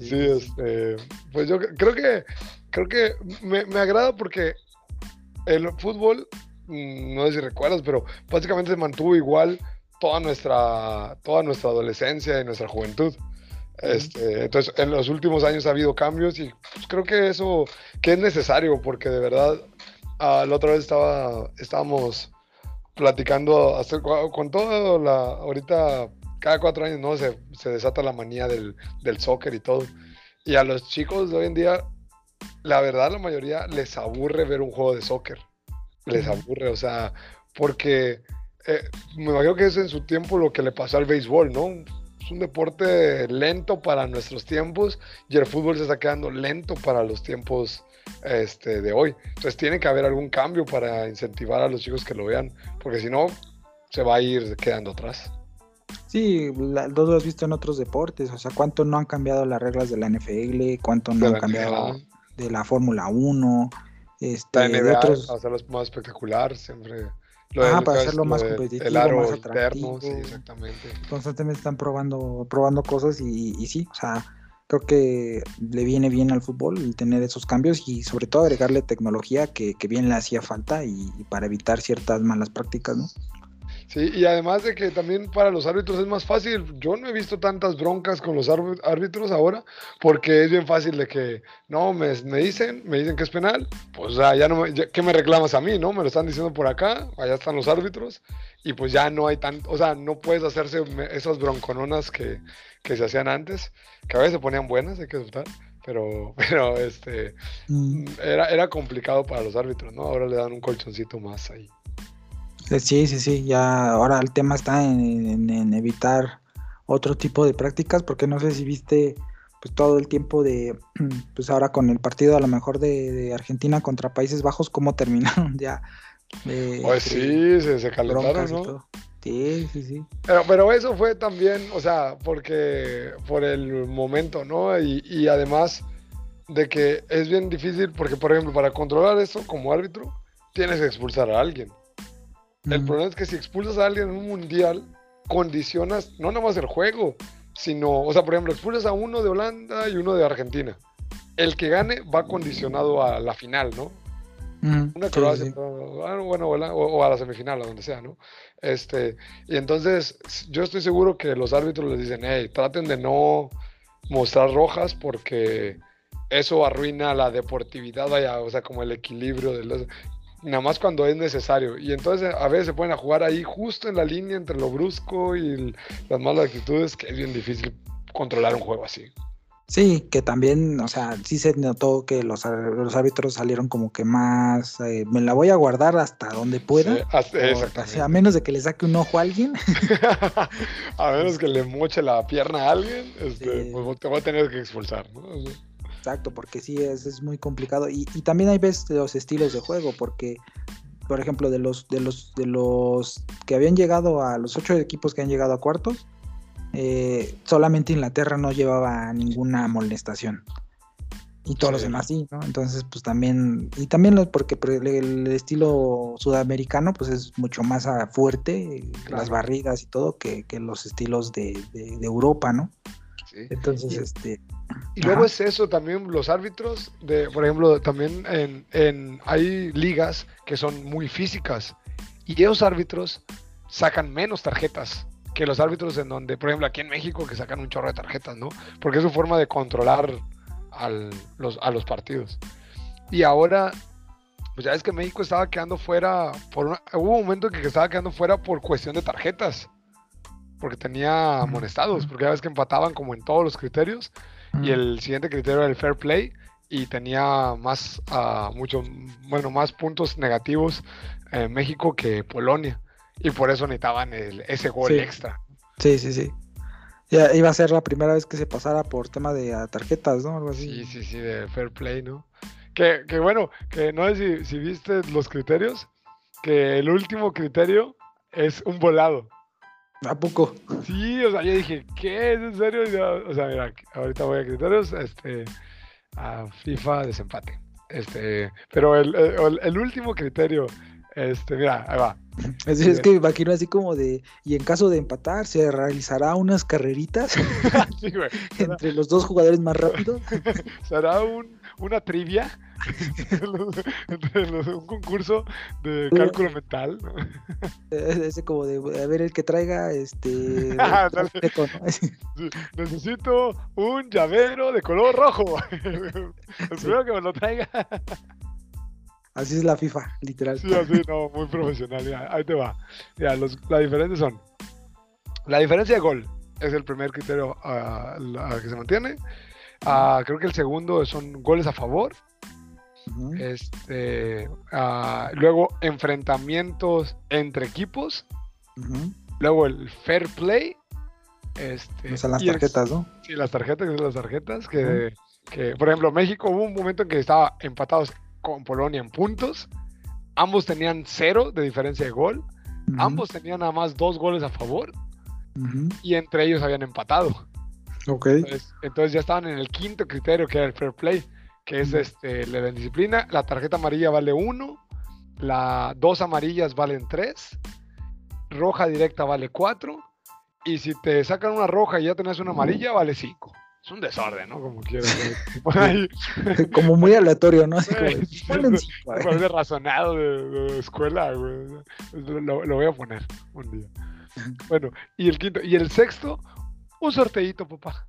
Sí, 0.00 0.18
este, 0.18 0.96
pues 1.32 1.48
yo 1.48 1.58
creo 1.58 1.94
que 1.94 2.24
creo 2.70 2.88
que 2.88 3.14
me, 3.42 3.64
me 3.66 3.80
agrada 3.80 4.14
porque 4.14 4.54
el 5.46 5.68
fútbol, 5.78 6.28
mm, 6.66 7.14
no 7.14 7.26
sé 7.26 7.34
si 7.34 7.40
recuerdas, 7.40 7.82
pero 7.82 8.04
básicamente 8.30 8.70
se 8.70 8.76
mantuvo 8.76 9.16
igual 9.16 9.58
toda 10.00 10.20
nuestra, 10.20 11.16
toda 11.22 11.42
nuestra 11.42 11.70
adolescencia 11.70 12.40
y 12.40 12.44
nuestra 12.44 12.68
juventud. 12.68 13.14
Este, 13.78 14.44
entonces, 14.44 14.74
en 14.76 14.90
los 14.90 15.08
últimos 15.08 15.42
años 15.42 15.66
ha 15.66 15.70
habido 15.70 15.94
cambios 15.94 16.38
y 16.38 16.50
pues, 16.74 16.86
creo 16.86 17.02
que 17.02 17.28
eso 17.28 17.64
que 18.02 18.12
es 18.12 18.18
necesario 18.18 18.80
porque 18.82 19.08
de 19.08 19.20
verdad 19.20 19.54
uh, 19.54 20.46
la 20.46 20.54
otra 20.54 20.72
vez 20.72 20.80
estaba, 20.80 21.50
estábamos 21.58 22.30
platicando 22.94 23.76
hasta, 23.76 24.02
con 24.02 24.50
todo 24.50 24.98
la 24.98 25.28
ahorita 25.28 26.10
cada 26.40 26.58
cuatro 26.58 26.84
años, 26.84 26.98
¿no? 26.98 27.16
Se, 27.16 27.70
desata 27.70 28.02
la 28.02 28.12
manía 28.12 28.48
del, 28.48 28.74
soccer 29.18 29.54
y 29.54 29.60
todo. 29.60 29.86
Y 30.44 30.56
a 30.56 30.64
los 30.64 30.88
chicos 30.88 31.30
de 31.30 31.36
hoy 31.36 31.46
en 31.46 31.54
día, 31.54 31.84
la 32.62 32.80
verdad, 32.80 33.12
la 33.12 33.18
mayoría 33.18 33.66
les 33.66 33.96
aburre 33.96 34.44
ver 34.44 34.62
un 34.62 34.72
juego 34.72 34.94
de 34.94 35.02
soccer. 35.02 35.38
Les 36.06 36.26
aburre, 36.26 36.68
o 36.68 36.76
sea, 36.76 37.12
porque 37.54 38.22
eh, 38.66 38.82
me 39.16 39.26
imagino 39.26 39.54
que 39.54 39.66
es 39.66 39.76
en 39.76 39.88
su 39.88 40.00
tiempo 40.00 40.38
lo 40.38 40.52
que 40.52 40.62
le 40.62 40.72
pasó 40.72 40.96
al 40.96 41.04
béisbol, 41.04 41.52
¿no? 41.52 41.68
Es 42.20 42.30
un 42.30 42.38
deporte 42.38 43.28
lento 43.28 43.80
para 43.80 44.06
nuestros 44.06 44.44
tiempos 44.44 44.98
y 45.28 45.36
el 45.36 45.46
fútbol 45.46 45.76
se 45.76 45.82
está 45.82 45.98
quedando 45.98 46.30
lento 46.30 46.74
para 46.74 47.04
los 47.04 47.22
tiempos 47.22 47.84
este, 48.24 48.80
de 48.80 48.92
hoy. 48.92 49.14
Entonces 49.28 49.56
tiene 49.56 49.78
que 49.78 49.88
haber 49.88 50.04
algún 50.04 50.30
cambio 50.30 50.64
para 50.64 51.08
incentivar 51.08 51.60
a 51.60 51.68
los 51.68 51.82
chicos 51.82 52.04
que 52.04 52.14
lo 52.14 52.24
vean, 52.24 52.52
porque 52.82 53.00
si 53.00 53.10
no, 53.10 53.26
se 53.90 54.02
va 54.02 54.16
a 54.16 54.22
ir 54.22 54.56
quedando 54.56 54.92
atrás. 54.92 55.30
Sí, 56.10 56.50
la, 56.58 56.88
lo 56.88 57.16
has 57.16 57.24
visto 57.24 57.44
en 57.44 57.52
otros 57.52 57.78
deportes, 57.78 58.32
o 58.32 58.38
sea, 58.38 58.50
cuánto 58.52 58.84
no 58.84 58.98
han 58.98 59.04
cambiado 59.04 59.46
las 59.46 59.62
reglas 59.62 59.90
de 59.90 59.96
la 59.96 60.08
NFL, 60.08 60.82
cuánto 60.82 61.14
no 61.14 61.28
han 61.28 61.38
cambiado 61.38 62.00
de 62.36 62.50
la 62.50 62.64
Fórmula 62.64 63.06
1, 63.06 63.70
este, 64.18 64.68
de 64.70 64.90
otros... 64.90 65.28
para 65.28 65.38
hacerlo 65.38 65.58
más 65.68 65.82
espectacular, 65.84 66.56
siempre. 66.56 67.06
Lo 67.52 67.84
para 67.84 68.00
hacerlo 68.00 68.24
más 68.24 68.42
competitivo, 68.42 69.20
más 69.20 69.30
atractivo. 69.30 70.00
sí, 70.00 70.08
exactamente. 70.08 70.88
Constantemente 71.08 71.58
están 71.58 71.76
probando, 71.76 72.44
probando 72.50 72.82
cosas 72.82 73.20
y, 73.20 73.54
y, 73.56 73.66
sí, 73.68 73.86
o 73.88 73.94
sea, 73.94 74.26
creo 74.66 74.80
que 74.80 75.44
le 75.60 75.84
viene 75.84 76.08
bien 76.08 76.32
al 76.32 76.42
fútbol 76.42 76.78
el 76.78 76.96
tener 76.96 77.22
esos 77.22 77.46
cambios 77.46 77.88
y 77.88 78.02
sobre 78.02 78.26
todo 78.26 78.42
agregarle 78.42 78.82
tecnología 78.82 79.46
que, 79.46 79.74
que 79.74 79.86
bien 79.86 80.08
le 80.08 80.16
hacía 80.16 80.42
falta 80.42 80.84
y, 80.84 81.12
y 81.16 81.22
para 81.22 81.46
evitar 81.46 81.80
ciertas 81.80 82.20
malas 82.20 82.50
prácticas, 82.50 82.96
¿no? 82.96 83.06
Sí, 83.92 84.08
y 84.14 84.24
además 84.24 84.62
de 84.62 84.76
que 84.76 84.92
también 84.92 85.28
para 85.32 85.50
los 85.50 85.66
árbitros 85.66 85.98
es 85.98 86.06
más 86.06 86.24
fácil. 86.24 86.78
Yo 86.78 86.96
no 86.96 87.08
he 87.08 87.12
visto 87.12 87.40
tantas 87.40 87.76
broncas 87.76 88.20
con 88.20 88.36
los 88.36 88.48
árbitros 88.48 89.32
ahora, 89.32 89.64
porque 89.98 90.44
es 90.44 90.50
bien 90.50 90.64
fácil 90.64 90.96
de 90.96 91.08
que, 91.08 91.42
no, 91.66 91.92
me, 91.92 92.14
me 92.22 92.38
dicen, 92.38 92.84
me 92.84 93.00
dicen 93.00 93.16
que 93.16 93.24
es 93.24 93.30
penal, 93.30 93.66
pues 93.92 94.14
ya, 94.14 94.46
no 94.46 94.62
me, 94.62 94.72
¿qué 94.72 95.02
me 95.02 95.12
reclamas 95.12 95.54
a 95.54 95.60
mí? 95.60 95.76
¿No? 95.76 95.92
Me 95.92 96.02
lo 96.02 96.06
están 96.06 96.26
diciendo 96.26 96.52
por 96.52 96.68
acá, 96.68 97.08
allá 97.18 97.34
están 97.34 97.56
los 97.56 97.66
árbitros, 97.66 98.22
y 98.62 98.74
pues 98.74 98.92
ya 98.92 99.10
no 99.10 99.26
hay 99.26 99.38
tanto, 99.38 99.68
o 99.68 99.76
sea, 99.76 99.96
no 99.96 100.20
puedes 100.20 100.44
hacerse 100.44 100.84
esas 101.10 101.40
broncononas 101.40 102.12
que, 102.12 102.40
que 102.84 102.96
se 102.96 103.04
hacían 103.04 103.26
antes, 103.26 103.72
que 104.06 104.16
a 104.16 104.20
veces 104.20 104.34
se 104.34 104.38
ponían 104.38 104.68
buenas, 104.68 105.00
hay 105.00 105.08
que 105.08 105.16
aceptar 105.16 105.44
pero, 105.84 106.34
pero 106.48 106.76
este 106.76 107.34
mm. 107.66 108.04
era, 108.22 108.46
era 108.50 108.68
complicado 108.68 109.24
para 109.24 109.42
los 109.42 109.56
árbitros, 109.56 109.92
¿no? 109.92 110.02
Ahora 110.02 110.26
le 110.26 110.36
dan 110.36 110.52
un 110.52 110.60
colchoncito 110.60 111.18
más 111.18 111.50
ahí. 111.50 111.68
Sí, 112.78 113.06
sí, 113.08 113.18
sí, 113.18 113.44
ya 113.44 113.90
ahora 113.90 114.20
el 114.20 114.30
tema 114.30 114.54
está 114.54 114.84
en, 114.84 115.74
evitar 115.74 116.40
otro 116.86 117.16
tipo 117.16 117.44
de 117.44 117.52
prácticas, 117.52 118.02
porque 118.02 118.26
no 118.26 118.38
sé 118.38 118.52
si 118.52 118.64
viste 118.64 119.16
pues 119.60 119.74
todo 119.74 119.98
el 119.98 120.08
tiempo 120.08 120.42
de, 120.42 120.78
pues 121.34 121.50
ahora 121.50 121.70
con 121.70 121.90
el 121.90 121.98
partido 121.98 122.36
a 122.36 122.40
lo 122.40 122.46
mejor 122.46 122.78
de, 122.78 123.32
Argentina 123.34 123.80
contra 123.80 124.14
Países 124.14 124.42
Bajos, 124.42 124.70
cómo 124.70 124.94
terminaron 124.96 125.58
ya. 125.58 125.82
pues 126.44 127.02
sí, 127.02 127.60
se, 127.60 127.80
se 127.80 127.90
calentaron, 127.90 128.50
¿no? 128.50 128.86
Sí, 129.22 129.68
sí, 129.72 129.82
sí. 129.82 130.04
Pero, 130.24 130.44
pero, 130.46 130.72
eso 130.72 130.96
fue 130.96 131.14
también, 131.14 131.68
o 131.74 131.80
sea, 131.80 132.16
porque 132.24 133.10
por 133.26 133.44
el 133.44 133.86
momento, 133.86 134.46
¿no? 134.46 134.78
Y, 134.78 135.02
y 135.04 135.28
además 135.28 135.84
de 136.48 136.68
que 136.68 137.04
es 137.08 137.28
bien 137.28 137.50
difícil, 137.50 137.90
porque 137.90 138.16
por 138.16 138.32
ejemplo, 138.32 138.52
para 138.54 138.70
controlar 138.70 139.18
eso 139.18 139.46
como 139.46 139.72
árbitro, 139.72 140.14
tienes 140.54 140.80
que 140.80 140.86
expulsar 140.86 141.30
a 141.30 141.38
alguien. 141.38 141.70
El 142.68 142.84
problema 142.84 143.08
es 143.08 143.16
que 143.16 143.26
si 143.26 143.36
expulsas 143.36 143.78
a 143.78 143.86
alguien 143.86 144.10
en 144.10 144.16
un 144.16 144.28
mundial, 144.28 144.84
condicionas 145.28 146.18
no 146.18 146.30
nada 146.30 146.44
más 146.44 146.56
el 146.56 146.66
juego, 146.66 147.16
sino, 147.54 148.02
o 148.02 148.12
sea, 148.12 148.24
por 148.24 148.34
ejemplo, 148.34 148.52
expulsas 148.52 148.84
a 148.86 148.92
uno 148.92 149.22
de 149.22 149.30
Holanda 149.30 149.88
y 149.88 149.96
uno 149.96 150.14
de 150.14 150.24
Argentina. 150.24 150.76
El 151.36 151.56
que 151.56 151.68
gane 151.68 152.00
va 152.02 152.24
condicionado 152.24 153.02
a 153.02 153.18
la 153.20 153.32
final, 153.32 153.70
¿no? 153.76 153.90
Una 154.62 155.08
Croacia, 155.08 155.54
ah, 155.56 156.16
bueno, 156.22 156.50
o, 156.50 157.02
a 157.02 157.08
la 157.08 157.16
semifinal, 157.16 157.62
a 157.62 157.66
donde 157.66 157.80
sea, 157.80 158.02
¿no? 158.02 158.18
Este, 158.60 159.16
y 159.48 159.56
entonces 159.56 160.18
yo 160.50 160.62
estoy 160.62 160.82
seguro 160.82 161.16
que 161.16 161.34
los 161.34 161.54
árbitros 161.54 161.90
les 161.90 162.00
dicen, 162.00 162.20
hey, 162.24 162.50
traten 162.52 162.84
de 162.84 162.98
no 162.98 163.48
mostrar 164.10 164.52
rojas 164.52 164.94
porque 164.94 165.78
eso 166.28 166.66
arruina 166.66 167.14
la 167.14 167.30
deportividad, 167.30 168.08
vaya, 168.10 168.38
o 168.40 168.50
sea, 168.50 168.60
como 168.60 168.82
el 168.82 168.92
equilibrio 168.92 169.52
de 169.52 169.64
los 169.64 169.86
nada 170.42 170.60
más 170.60 170.78
cuando 170.78 171.06
es 171.06 171.16
necesario. 171.16 171.78
Y 171.78 171.92
entonces 171.92 172.34
a 172.34 172.48
veces 172.48 172.66
se 172.66 172.72
pueden 172.72 172.92
a 172.92 172.96
jugar 172.96 173.22
ahí 173.22 173.42
justo 173.42 173.88
en 173.88 173.96
la 173.96 174.04
línea 174.04 174.36
entre 174.36 174.58
lo 174.58 174.70
brusco 174.70 175.36
y 175.36 175.74
las 176.08 176.20
malas 176.20 176.46
actitudes, 176.46 176.96
que 176.96 177.08
es 177.08 177.16
bien 177.16 177.32
difícil 177.32 177.74
controlar 178.12 178.54
un 178.54 178.60
juego 178.60 178.84
así. 178.84 179.04
Sí, 179.70 180.08
que 180.10 180.20
también, 180.20 180.80
o 180.80 180.88
sea, 180.88 181.16
sí 181.24 181.38
se 181.38 181.54
notó 181.56 182.04
que 182.04 182.24
los, 182.24 182.44
los 182.44 182.96
árbitros 182.96 183.34
salieron 183.34 183.68
como 183.68 183.92
que 183.92 184.04
más, 184.04 184.80
eh, 184.80 185.04
me 185.08 185.20
la 185.20 185.32
voy 185.32 185.50
a 185.50 185.54
guardar 185.54 185.96
hasta 185.96 186.26
donde 186.30 186.58
pueda. 186.58 187.06
a 188.00 188.08
menos 188.08 188.34
de 188.34 188.42
que 188.42 188.50
le 188.50 188.60
saque 188.60 188.86
un 188.86 188.96
ojo 188.96 189.18
a 189.18 189.20
alguien. 189.20 189.52
a 190.98 191.12
menos 191.12 191.38
que 191.38 191.46
le 191.46 191.62
moche 191.62 192.02
la 192.02 192.26
pierna 192.26 192.64
a 192.64 192.70
alguien, 192.72 193.14
este, 193.20 193.70
pues 193.70 194.00
te 194.00 194.08
va 194.08 194.18
a 194.18 194.22
tener 194.22 194.50
que 194.50 194.58
expulsar, 194.58 195.06
¿no? 195.14 195.20
Exacto, 196.00 196.30
porque 196.30 196.62
sí 196.62 196.78
es, 196.78 197.04
es 197.04 197.22
muy 197.22 197.36
complicado. 197.36 197.90
Y, 197.90 198.06
y, 198.14 198.22
también 198.22 198.48
hay 198.48 198.56
veces 198.56 198.88
los 198.88 199.14
estilos 199.14 199.52
de 199.52 199.60
juego, 199.60 199.92
porque, 199.98 200.38
por 201.06 201.20
ejemplo, 201.20 201.50
de 201.50 201.58
los, 201.58 201.86
de 201.88 202.00
los, 202.00 202.32
de 202.36 202.46
los 202.46 203.22
que 203.44 203.54
habían 203.54 203.76
llegado 203.76 204.22
a 204.22 204.38
los 204.38 204.56
ocho 204.56 204.74
equipos 204.78 205.12
que 205.12 205.20
han 205.20 205.28
llegado 205.28 205.52
a 205.52 205.60
cuartos, 205.60 206.06
eh, 206.72 207.38
solamente 207.44 207.92
Inglaterra 207.92 208.38
no 208.38 208.50
llevaba 208.50 209.12
ninguna 209.12 209.68
molestación. 209.68 210.42
Y 211.44 211.56
todos 211.56 211.72
los 211.72 211.82
demás 211.82 212.06
sí, 212.06 212.26
¿no? 212.30 212.40
Entonces, 212.44 212.86
pues 212.90 213.02
también, 213.02 213.68
y 213.76 213.86
también 213.86 214.26
porque 214.32 214.56
el, 214.62 215.26
estilo 215.26 216.14
sudamericano, 216.16 216.94
pues 216.94 217.10
es 217.10 217.36
mucho 217.36 217.62
más 217.62 217.86
fuerte, 218.12 218.90
las 219.10 219.28
barrigas 219.28 219.82
y 219.82 219.86
todo, 219.86 220.16
que, 220.16 220.44
que 220.44 220.60
los 220.60 220.86
estilos 220.86 221.30
de, 221.32 221.62
de, 221.74 221.98
de 221.98 222.06
Europa, 222.06 222.54
¿no? 222.54 222.70
Entonces, 223.34 223.96
este. 223.96 224.40
Y 224.94 225.02
luego 225.02 225.24
es 225.24 225.40
eso 225.40 225.68
también, 225.68 226.10
los 226.10 226.28
árbitros, 226.28 226.92
de, 227.00 227.30
por 227.30 227.44
ejemplo, 227.44 227.80
también 227.80 228.24
en, 228.28 228.66
en, 228.72 229.20
hay 229.24 229.72
ligas 229.72 230.26
que 230.46 230.56
son 230.56 230.84
muy 230.84 231.08
físicas 231.08 231.74
y 232.26 232.40
esos 232.42 232.62
árbitros 232.62 233.22
sacan 233.68 234.12
menos 234.12 234.42
tarjetas 234.42 235.06
que 235.34 235.46
los 235.46 235.60
árbitros 235.60 235.96
en 235.98 236.08
donde, 236.08 236.36
por 236.36 236.50
ejemplo, 236.50 236.66
aquí 236.66 236.80
en 236.80 236.88
México, 236.88 237.26
que 237.26 237.36
sacan 237.36 237.60
un 237.60 237.68
chorro 237.68 237.88
de 237.88 237.94
tarjetas, 237.94 238.36
¿no? 238.36 238.48
Porque 238.80 238.98
es 238.98 239.04
su 239.04 239.10
forma 239.10 239.38
de 239.38 239.46
controlar 239.46 240.12
al, 240.72 241.10
los, 241.38 241.58
a 241.62 241.70
los 241.70 241.84
partidos. 241.84 242.38
Y 243.10 243.22
ahora, 243.22 243.70
pues 244.54 244.64
ya 244.64 244.72
es 244.72 244.82
que 244.82 244.92
México 244.92 245.22
estaba 245.22 245.48
quedando 245.48 245.76
fuera, 245.76 246.32
por 246.52 246.80
hubo 246.92 247.16
un 247.16 247.22
momento 247.22 247.46
en 247.46 247.54
que 247.54 247.66
estaba 247.66 247.88
quedando 247.88 248.10
fuera 248.10 248.36
por 248.36 248.60
cuestión 248.60 248.94
de 248.94 249.02
tarjetas 249.02 249.68
porque 250.60 250.76
tenía 250.76 251.40
amonestados, 251.40 252.06
porque 252.06 252.24
ya 252.24 252.30
ves 252.30 252.40
que 252.40 252.48
empataban 252.48 252.94
como 252.94 253.14
en 253.14 253.22
todos 253.22 253.42
los 253.42 253.56
criterios, 253.56 254.12
y 254.62 254.70
el 254.70 255.00
siguiente 255.00 255.30
criterio 255.30 255.60
era 255.60 255.68
el 255.68 255.76
fair 255.76 255.94
play, 255.96 256.32
y 256.68 256.86
tenía 256.86 257.54
más, 257.58 258.00
uh, 258.12 258.54
mucho, 258.54 258.82
bueno, 259.28 259.50
más 259.50 259.72
puntos 259.72 260.18
negativos 260.18 260.84
en 261.32 261.52
México 261.52 261.94
que 261.94 262.22
Polonia, 262.22 262.80
y 263.18 263.30
por 263.30 263.50
eso 263.50 263.66
necesitaban 263.66 264.12
el, 264.12 264.42
ese 264.46 264.68
gol 264.68 264.92
extra. 264.92 265.40
Sí, 265.78 265.98
sí, 265.98 266.12
sí. 266.12 266.30
Ya 267.10 267.34
iba 267.34 267.48
a 267.48 267.54
ser 267.54 267.72
la 267.72 267.80
primera 267.80 268.14
vez 268.14 268.24
que 268.24 268.36
se 268.36 268.46
pasara 268.46 268.84
por 268.84 269.08
tema 269.08 269.32
de 269.32 269.52
ah, 269.52 269.66
tarjetas, 269.66 270.24
¿no? 270.24 270.36
Algo 270.36 270.50
así. 270.50 270.84
Sí, 270.84 270.84
sí, 270.84 271.04
sí, 271.04 271.18
de 271.18 271.48
fair 271.48 271.72
play, 271.72 272.02
¿no? 272.02 272.24
Que, 272.72 273.02
que 273.08 273.18
bueno, 273.18 273.50
que 273.68 273.92
no 273.92 274.06
sé 274.08 274.38
si, 274.38 274.44
si 274.44 274.58
viste 274.58 275.02
los 275.10 275.28
criterios, 275.28 275.88
que 276.42 276.78
el 276.78 276.88
último 276.88 277.32
criterio 277.32 277.96
es 278.32 278.62
un 278.64 278.78
volado. 278.78 279.28
¿A 280.06 280.14
poco? 280.14 280.54
Sí, 280.86 281.22
o 281.24 281.30
sea, 281.30 281.42
yo 281.42 281.52
dije, 281.52 281.84
¿qué? 281.94 282.32
¿Es 282.32 282.40
en 282.40 282.56
serio? 282.56 282.82
o 283.28 283.34
sea, 283.34 283.46
mira, 283.48 283.72
ahorita 283.94 284.24
voy 284.24 284.38
a 284.38 284.46
criterios, 284.46 284.92
este, 284.92 285.44
a 286.16 286.46
FIFA 286.64 287.06
desempate. 287.06 287.60
Este, 287.90 288.50
pero 288.72 288.96
el, 288.96 289.14
el, 289.62 289.78
último 289.78 290.14
criterio, 290.14 290.66
este, 291.16 291.56
mira, 291.56 291.84
ahí 291.88 291.98
va. 291.98 292.16
Es, 292.66 292.80
es, 292.80 293.00
que 293.00 293.10
me 293.10 293.16
imagino 293.16 293.52
así 293.52 293.66
como 293.66 293.94
de, 293.94 294.22
y 294.44 294.54
en 294.54 294.64
caso 294.64 294.88
de 294.88 294.96
empatar, 294.96 295.46
se 295.46 295.70
realizará 295.70 296.34
unas 296.36 296.64
carreritas 296.64 297.32
sí, 298.00 298.10
güey. 298.10 298.30
entre 298.58 298.92
los 298.92 299.08
dos 299.08 299.24
jugadores 299.24 299.60
más 299.60 299.76
rápidos. 299.76 300.22
Será 300.88 301.20
un, 301.22 301.59
una 301.80 302.00
trivia 302.00 302.58
un 304.66 304.86
concurso 304.86 305.44
de 305.82 306.10
cálculo 306.14 306.50
mental. 306.50 306.98
Ese 307.90 308.44
como 308.44 308.64
de 308.64 309.02
a 309.02 309.06
ver 309.06 309.22
el 309.22 309.32
que 309.32 309.42
traiga 309.42 309.92
este 309.92 310.30
necesito 312.76 313.56
un 313.74 314.10
llavero 314.10 314.72
de 314.72 314.82
color 314.82 315.14
rojo. 315.14 315.56
El 315.70 316.76
primero 316.76 317.04
que 317.04 317.12
me 317.12 317.20
lo 317.20 317.32
traiga. 317.32 317.68
Así 319.34 319.56
es 319.56 319.64
la 319.64 319.76
FIFA, 319.76 320.18
literal. 320.22 320.58
Sí, 320.58 320.74
así, 320.74 321.02
no, 321.06 321.28
muy 321.30 321.46
profesional. 321.46 322.28
ahí 322.30 322.44
te 322.44 322.54
va. 322.54 322.76
Ya, 323.16 323.36
los, 323.36 323.58
la 323.70 323.78
diferencia 323.78 324.16
son. 324.16 324.40
La 325.46 325.58
diferencia 325.58 325.94
de 325.94 326.00
gol 326.00 326.28
es 326.60 326.72
el 326.72 326.84
primer 326.84 327.12
criterio 327.12 327.56
a 327.62 328.18
que 328.60 328.68
se 328.68 328.76
mantiene. 328.76 329.16
Uh, 329.86 330.22
creo 330.24 330.38
que 330.38 330.46
el 330.46 330.52
segundo 330.52 331.04
son 331.06 331.42
goles 331.42 331.66
a 331.66 331.72
favor. 331.72 332.12
Este, 333.38 334.48
uh, 334.48 335.34
luego 335.34 335.68
enfrentamientos 335.80 337.16
entre 337.28 337.66
equipos. 337.66 338.26
Luego 339.38 339.66
el 339.66 339.88
fair 339.88 340.28
play. 340.28 340.76
Este, 341.58 342.16
son 342.16 342.32
las 342.32 342.44
tarjetas, 342.44 342.90
¿no? 342.90 343.06
Sí, 343.22 343.34
las 343.34 343.50
tarjetas, 343.50 343.88
son 343.88 343.96
las 343.96 344.14
tarjetas. 344.14 344.68
Que, 344.68 345.14
que, 345.50 345.74
por 345.76 345.88
ejemplo, 345.88 346.12
México 346.12 346.50
hubo 346.50 346.64
un 346.64 346.74
momento 346.74 347.02
en 347.02 347.08
que 347.08 347.18
estaba 347.18 347.56
empatados 347.60 348.12
con 348.42 348.64
Polonia 348.64 349.00
en 349.00 349.10
puntos. 349.10 349.68
Ambos 350.36 350.64
tenían 350.66 351.04
cero 351.06 351.50
de 351.52 351.62
diferencia 351.62 352.04
de 352.04 352.12
gol. 352.12 352.44
Ambos 352.98 353.28
tenían 353.28 353.60
nada 353.60 353.72
más 353.72 353.96
dos 353.96 354.18
goles 354.18 354.42
a 354.42 354.48
favor. 354.48 354.92
Y 356.02 356.14
entre 356.14 356.44
ellos 356.44 356.62
habían 356.62 356.82
empatado. 356.82 357.48
Ok. 358.06 358.26
Entonces, 358.82 359.12
ya 359.12 359.20
estaban 359.20 359.46
en 359.46 359.58
el 359.58 359.68
quinto 359.68 360.06
criterio, 360.06 360.46
que 360.46 360.58
era 360.58 360.66
el 360.66 360.72
fair 360.72 360.92
play, 360.92 361.24
que 361.64 361.80
es 361.80 361.92
este, 361.92 362.46
la 362.46 362.68
indisciplina. 362.68 363.26
La 363.30 363.44
tarjeta 363.44 363.76
amarilla 363.76 364.10
vale 364.10 364.32
uno, 364.32 364.86
la 365.38 365.94
dos 365.96 366.20
amarillas 366.20 366.74
valen 366.74 367.06
tres, 367.08 367.58
roja 368.50 368.86
directa 368.86 369.24
vale 369.24 369.48
cuatro, 369.48 369.98
y 370.64 370.78
si 370.78 370.92
te 371.00 371.24
sacan 371.24 371.52
una 371.52 371.66
roja 371.66 372.00
y 372.00 372.04
ya 372.04 372.14
tenés 372.14 372.38
una 372.38 372.50
amarilla, 372.50 372.92
vale 372.92 373.14
cinco. 373.14 373.52
Es 373.82 373.90
un 373.90 374.00
desorden, 374.00 374.48
¿no? 374.50 374.60
Como 374.60 374.80
quieras. 374.82 375.16
como 376.74 376.96
muy 376.96 377.14
aleatorio, 377.14 377.66
¿no? 377.66 377.78
Parece 379.06 379.48
razonado 379.48 380.14
de, 380.14 380.78
escuela, 380.78 381.32
güey. 381.32 381.66
Lo, 382.12 382.64
lo, 382.66 382.74
voy 382.74 382.86
a 382.86 382.92
poner 382.92 383.24
un 383.54 383.70
día. 383.70 383.88
Bueno, 384.68 384.90
y 385.16 385.28
el 385.28 385.38
quinto, 385.38 385.60
y 385.62 385.76
el 385.76 385.90
sexto, 385.90 386.40
un 387.00 387.12
sorteito, 387.12 387.66
papá. 387.66 388.06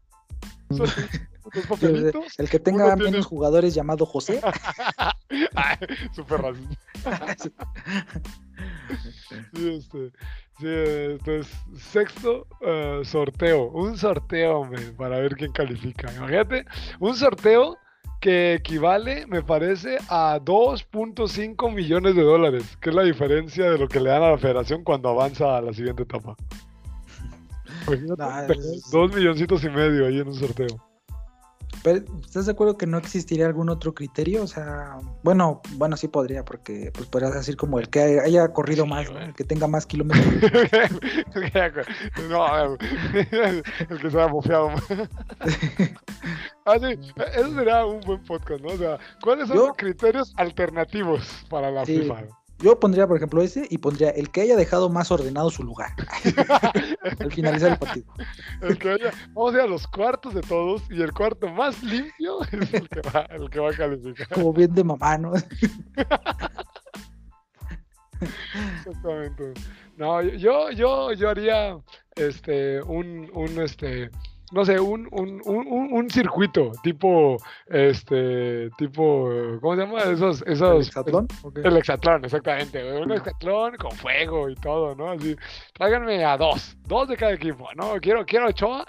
el, 2.38 2.50
que 2.50 2.60
tenga 2.60 2.96
menos 2.96 3.26
jugadores 3.26 3.74
llamado 3.74 4.06
José. 4.06 4.42
Súper 6.14 6.42
racista. 6.42 6.78
sí, 9.54 9.70
este, 9.70 10.12
sí, 10.60 10.68
entonces, 10.68 11.52
sexto 11.78 12.48
uh, 12.62 13.04
sorteo. 13.04 13.70
Un 13.72 13.98
sorteo, 13.98 14.70
para 14.98 15.20
ver 15.20 15.36
quién 15.36 15.52
califica. 15.52 16.14
Imagínate, 16.14 16.66
un 17.00 17.16
sorteo 17.16 17.78
que 18.20 18.54
equivale, 18.54 19.26
me 19.26 19.42
parece, 19.42 19.98
a 20.08 20.40
2.5 20.40 21.74
millones 21.74 22.16
de 22.16 22.22
dólares, 22.22 22.78
que 22.80 22.92
es 22.92 22.96
la 22.96 23.04
diferencia 23.04 23.72
de 23.72 23.80
lo 23.80 23.88
que 23.88 24.00
le 24.00 24.12
dan 24.12 24.22
a 24.22 24.30
la 24.32 24.38
federación 24.38 24.84
cuando 24.84 25.10
avanza 25.10 25.58
a 25.58 25.62
la 25.62 25.74
siguiente 25.74 26.04
etapa. 26.04 26.36
Dos 28.92 29.14
milloncitos 29.14 29.64
y 29.64 29.70
medio 29.70 30.08
ahí 30.08 30.20
en 30.20 30.28
un 30.28 30.36
sorteo. 30.36 30.92
Pero, 31.84 32.04
¿Estás 32.24 32.46
de 32.46 32.52
acuerdo 32.52 32.78
que 32.78 32.86
no 32.86 32.98
existiría 32.98 33.48
algún 33.48 33.70
otro 33.70 33.94
criterio? 33.94 34.44
O 34.44 34.48
sea, 34.48 34.98
bueno, 35.24 35.62
bueno, 35.78 35.98
sí 35.98 36.08
podría, 36.08 36.46
porque 36.46 36.92
pues 36.94 37.08
podrías 37.08 37.34
decir 37.34 37.58
como 37.58 37.80
el 37.80 37.90
que 37.90 38.20
haya 38.20 38.48
corrido 38.50 38.86
más, 38.86 39.10
el 39.10 39.34
que 39.34 39.44
tenga 39.44 39.68
más 39.68 39.88
kilómetros. 39.88 40.26
no, 42.30 42.76
el 42.76 44.00
que 44.00 44.12
se 44.12 44.18
haya 44.18 44.28
bofeado 44.28 44.70
más. 44.70 44.84
ah, 46.66 46.76
sí, 46.80 47.14
eso 47.36 47.56
sería 47.56 47.86
un 47.86 48.02
buen 48.02 48.24
podcast, 48.26 48.62
¿no? 48.62 48.74
O 48.74 48.78
sea, 48.78 49.00
¿cuáles 49.24 49.48
son 49.48 49.58
los 49.58 49.76
criterios 49.76 50.34
alternativos 50.38 51.46
para 51.50 51.72
la 51.72 51.86
FIFA? 51.86 52.26
Yo 52.62 52.80
pondría, 52.80 53.08
por 53.08 53.18
ejemplo, 53.18 53.42
ese 53.42 53.66
y 53.70 53.80
pondría 53.80 54.12
el 54.12 54.30
que 54.30 54.42
haya 54.42 54.56
dejado 54.56 54.90
más 54.90 55.12
ordenado 55.12 55.50
su 55.50 55.64
lugar 55.64 55.90
al 57.20 57.32
finalizar 57.32 57.72
el 57.72 57.78
partido. 57.78 58.14
El 58.62 58.78
que 58.78 58.92
haya, 58.92 59.12
vamos 59.34 59.54
a 59.54 59.58
ir 59.58 59.64
a 59.64 59.68
los 59.68 59.88
cuartos 59.88 60.34
de 60.34 60.42
todos 60.42 60.84
y 60.90 61.02
el 61.02 61.12
cuarto 61.12 61.48
más 61.48 61.82
limpio 61.82 62.42
es 62.52 62.74
el 62.74 62.88
que 62.88 63.02
va, 63.02 63.22
el 63.32 63.50
que 63.50 63.60
va 63.60 63.72
a 63.72 63.74
calificar. 63.74 64.28
Como 64.30 64.54
bien 64.54 64.74
de 64.74 64.84
mamá, 64.84 65.18
¿no? 65.18 65.34
Exactamente. 68.86 69.54
No, 69.98 70.22
yo, 70.22 70.70
yo, 70.72 71.14
yo 71.14 71.30
haría 71.30 71.78
este 72.16 72.82
un, 72.84 73.30
un 73.34 73.62
este 73.62 74.12
no 74.52 74.66
sé, 74.66 74.80
un, 74.80 75.08
un, 75.12 75.42
un, 75.46 75.94
un, 75.94 76.10
circuito 76.10 76.72
tipo, 76.84 77.38
este, 77.68 78.70
tipo, 78.78 79.30
¿cómo 79.62 79.76
se 79.76 79.82
llama? 79.82 80.00
Esos, 80.00 80.44
esos. 80.46 80.72
¿El 80.72 80.82
hexatlón? 80.82 81.28
El 81.64 81.78
hexatlón, 81.78 82.26
exactamente. 82.26 83.02
Un 83.02 83.12
hexatlón 83.12 83.78
con 83.78 83.92
fuego 83.92 84.50
y 84.50 84.56
todo, 84.56 84.94
¿no? 84.96 85.12
Así, 85.12 85.36
tráiganme 85.74 86.24
a 86.26 86.38
dos, 86.38 86.78
dos 86.86 87.08
de 87.08 87.18
cada 87.18 87.34
equipo, 87.34 87.70
¿no? 87.76 87.94
Quiero, 88.02 88.26
quiero 88.26 88.46
a 88.46 88.50
Ochoa 88.50 88.86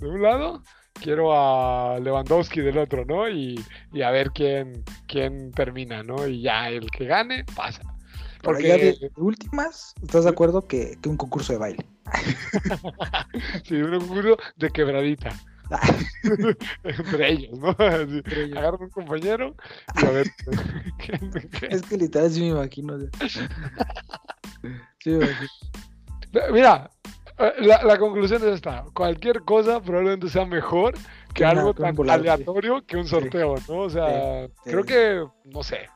de 0.00 0.08
un 0.08 0.22
lado, 0.22 0.62
quiero 0.94 1.32
a 1.32 1.98
Lewandowski 2.00 2.60
del 2.60 2.78
otro, 2.78 3.04
¿no? 3.04 3.28
Y, 3.28 3.62
y 3.92 4.02
a 4.02 4.10
ver 4.10 4.30
quién, 4.30 4.84
quién 5.06 5.52
termina, 5.52 6.02
¿no? 6.02 6.26
Y 6.26 6.42
ya 6.42 6.70
el 6.70 6.90
que 6.90 7.04
gane, 7.04 7.44
pasa. 7.54 7.93
Porque 8.44 8.68
ya 8.68 8.76
de, 8.76 9.10
últimas, 9.16 9.94
¿estás 10.02 10.24
de 10.24 10.30
acuerdo 10.30 10.66
que, 10.66 10.98
que 11.00 11.08
un 11.08 11.16
concurso 11.16 11.52
de 11.52 11.58
baile? 11.58 11.86
sí, 13.64 13.74
un 13.76 13.98
concurso 13.98 14.36
de 14.56 14.70
quebradita. 14.70 15.30
Entre 16.84 17.32
ellos, 17.32 17.58
¿no? 17.58 17.70
Agarra 17.70 18.76
un 18.78 18.90
compañero 18.90 19.54
y 20.00 20.06
a 20.06 20.10
ver. 20.10 20.26
Es 21.70 21.82
que 21.82 21.96
literal 21.96 22.30
sí 22.30 22.40
me 22.40 22.48
imagino. 22.48 22.98
Sí 25.00 25.10
me 25.10 25.16
imagino. 25.16 25.48
Mira, 26.52 26.90
eh, 27.38 27.52
la, 27.60 27.82
la, 27.82 27.98
conclusión 27.98 28.42
es 28.42 28.54
esta: 28.54 28.84
cualquier 28.92 29.40
cosa 29.42 29.80
probablemente 29.80 30.28
sea 30.28 30.44
mejor 30.44 30.94
que 31.32 31.44
algo 31.44 31.74
tan 31.74 31.96
aleatorio 32.08 32.84
que 32.86 32.96
un 32.96 33.08
sorteo, 33.08 33.56
¿no? 33.68 33.78
O 33.78 33.90
sea, 33.90 34.48
creo 34.64 34.84
que, 34.84 35.24
no 35.44 35.62
sé, 35.62 35.88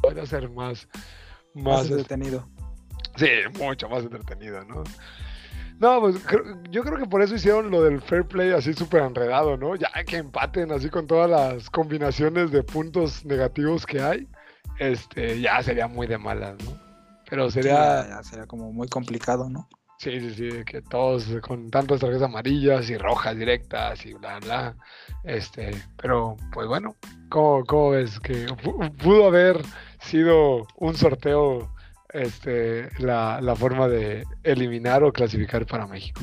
puede 0.00 0.26
ser 0.26 0.48
más, 0.50 0.88
más, 1.54 1.64
más 1.64 1.90
entretenido. 1.90 2.48
Sí, 3.16 3.28
mucho 3.58 3.88
más 3.88 4.02
entretenido, 4.02 4.64
¿no? 4.64 4.84
No, 5.80 5.98
pues 6.00 6.16
yo 6.70 6.82
creo 6.82 6.98
que 6.98 7.06
por 7.06 7.22
eso 7.22 7.34
hicieron 7.34 7.70
lo 7.70 7.82
del 7.82 8.02
fair 8.02 8.26
play 8.26 8.50
así 8.50 8.74
súper 8.74 9.02
enredado, 9.02 9.56
¿no? 9.56 9.76
Ya 9.76 9.90
que 10.06 10.18
empaten 10.18 10.70
así 10.72 10.90
con 10.90 11.06
todas 11.06 11.30
las 11.30 11.70
combinaciones 11.70 12.50
de 12.50 12.62
puntos 12.62 13.24
negativos 13.24 13.86
que 13.86 14.00
hay, 14.02 14.28
este, 14.78 15.40
ya 15.40 15.62
sería 15.62 15.88
muy 15.88 16.06
de 16.06 16.18
malas, 16.18 16.56
¿no? 16.64 16.78
Pero 17.30 17.50
sería... 17.50 18.06
ya, 18.06 18.22
sería 18.22 18.46
como 18.46 18.72
muy 18.72 18.88
complicado, 18.88 19.48
¿no? 19.48 19.68
Sí, 19.98 20.20
sí, 20.20 20.34
sí, 20.34 20.64
que 20.64 20.82
todos 20.82 21.26
con 21.42 21.70
tantas 21.70 22.00
tarjetas 22.00 22.24
amarillas 22.24 22.88
y 22.90 22.96
rojas 22.98 23.36
directas 23.36 24.04
y 24.04 24.14
bla, 24.14 24.38
bla. 24.40 24.74
Este, 25.24 25.70
pero 25.96 26.36
pues 26.52 26.66
bueno, 26.68 26.96
¿cómo, 27.28 27.64
cómo 27.64 27.90
ves 27.90 28.18
que 28.20 28.46
pudo 29.02 29.26
haber 29.26 29.60
sido 30.00 30.66
un 30.76 30.96
sorteo 30.96 31.70
este, 32.12 32.88
la, 32.98 33.40
la, 33.40 33.54
forma 33.54 33.88
de 33.88 34.24
eliminar 34.42 35.02
o 35.04 35.12
clasificar 35.12 35.66
para 35.66 35.86
México. 35.86 36.22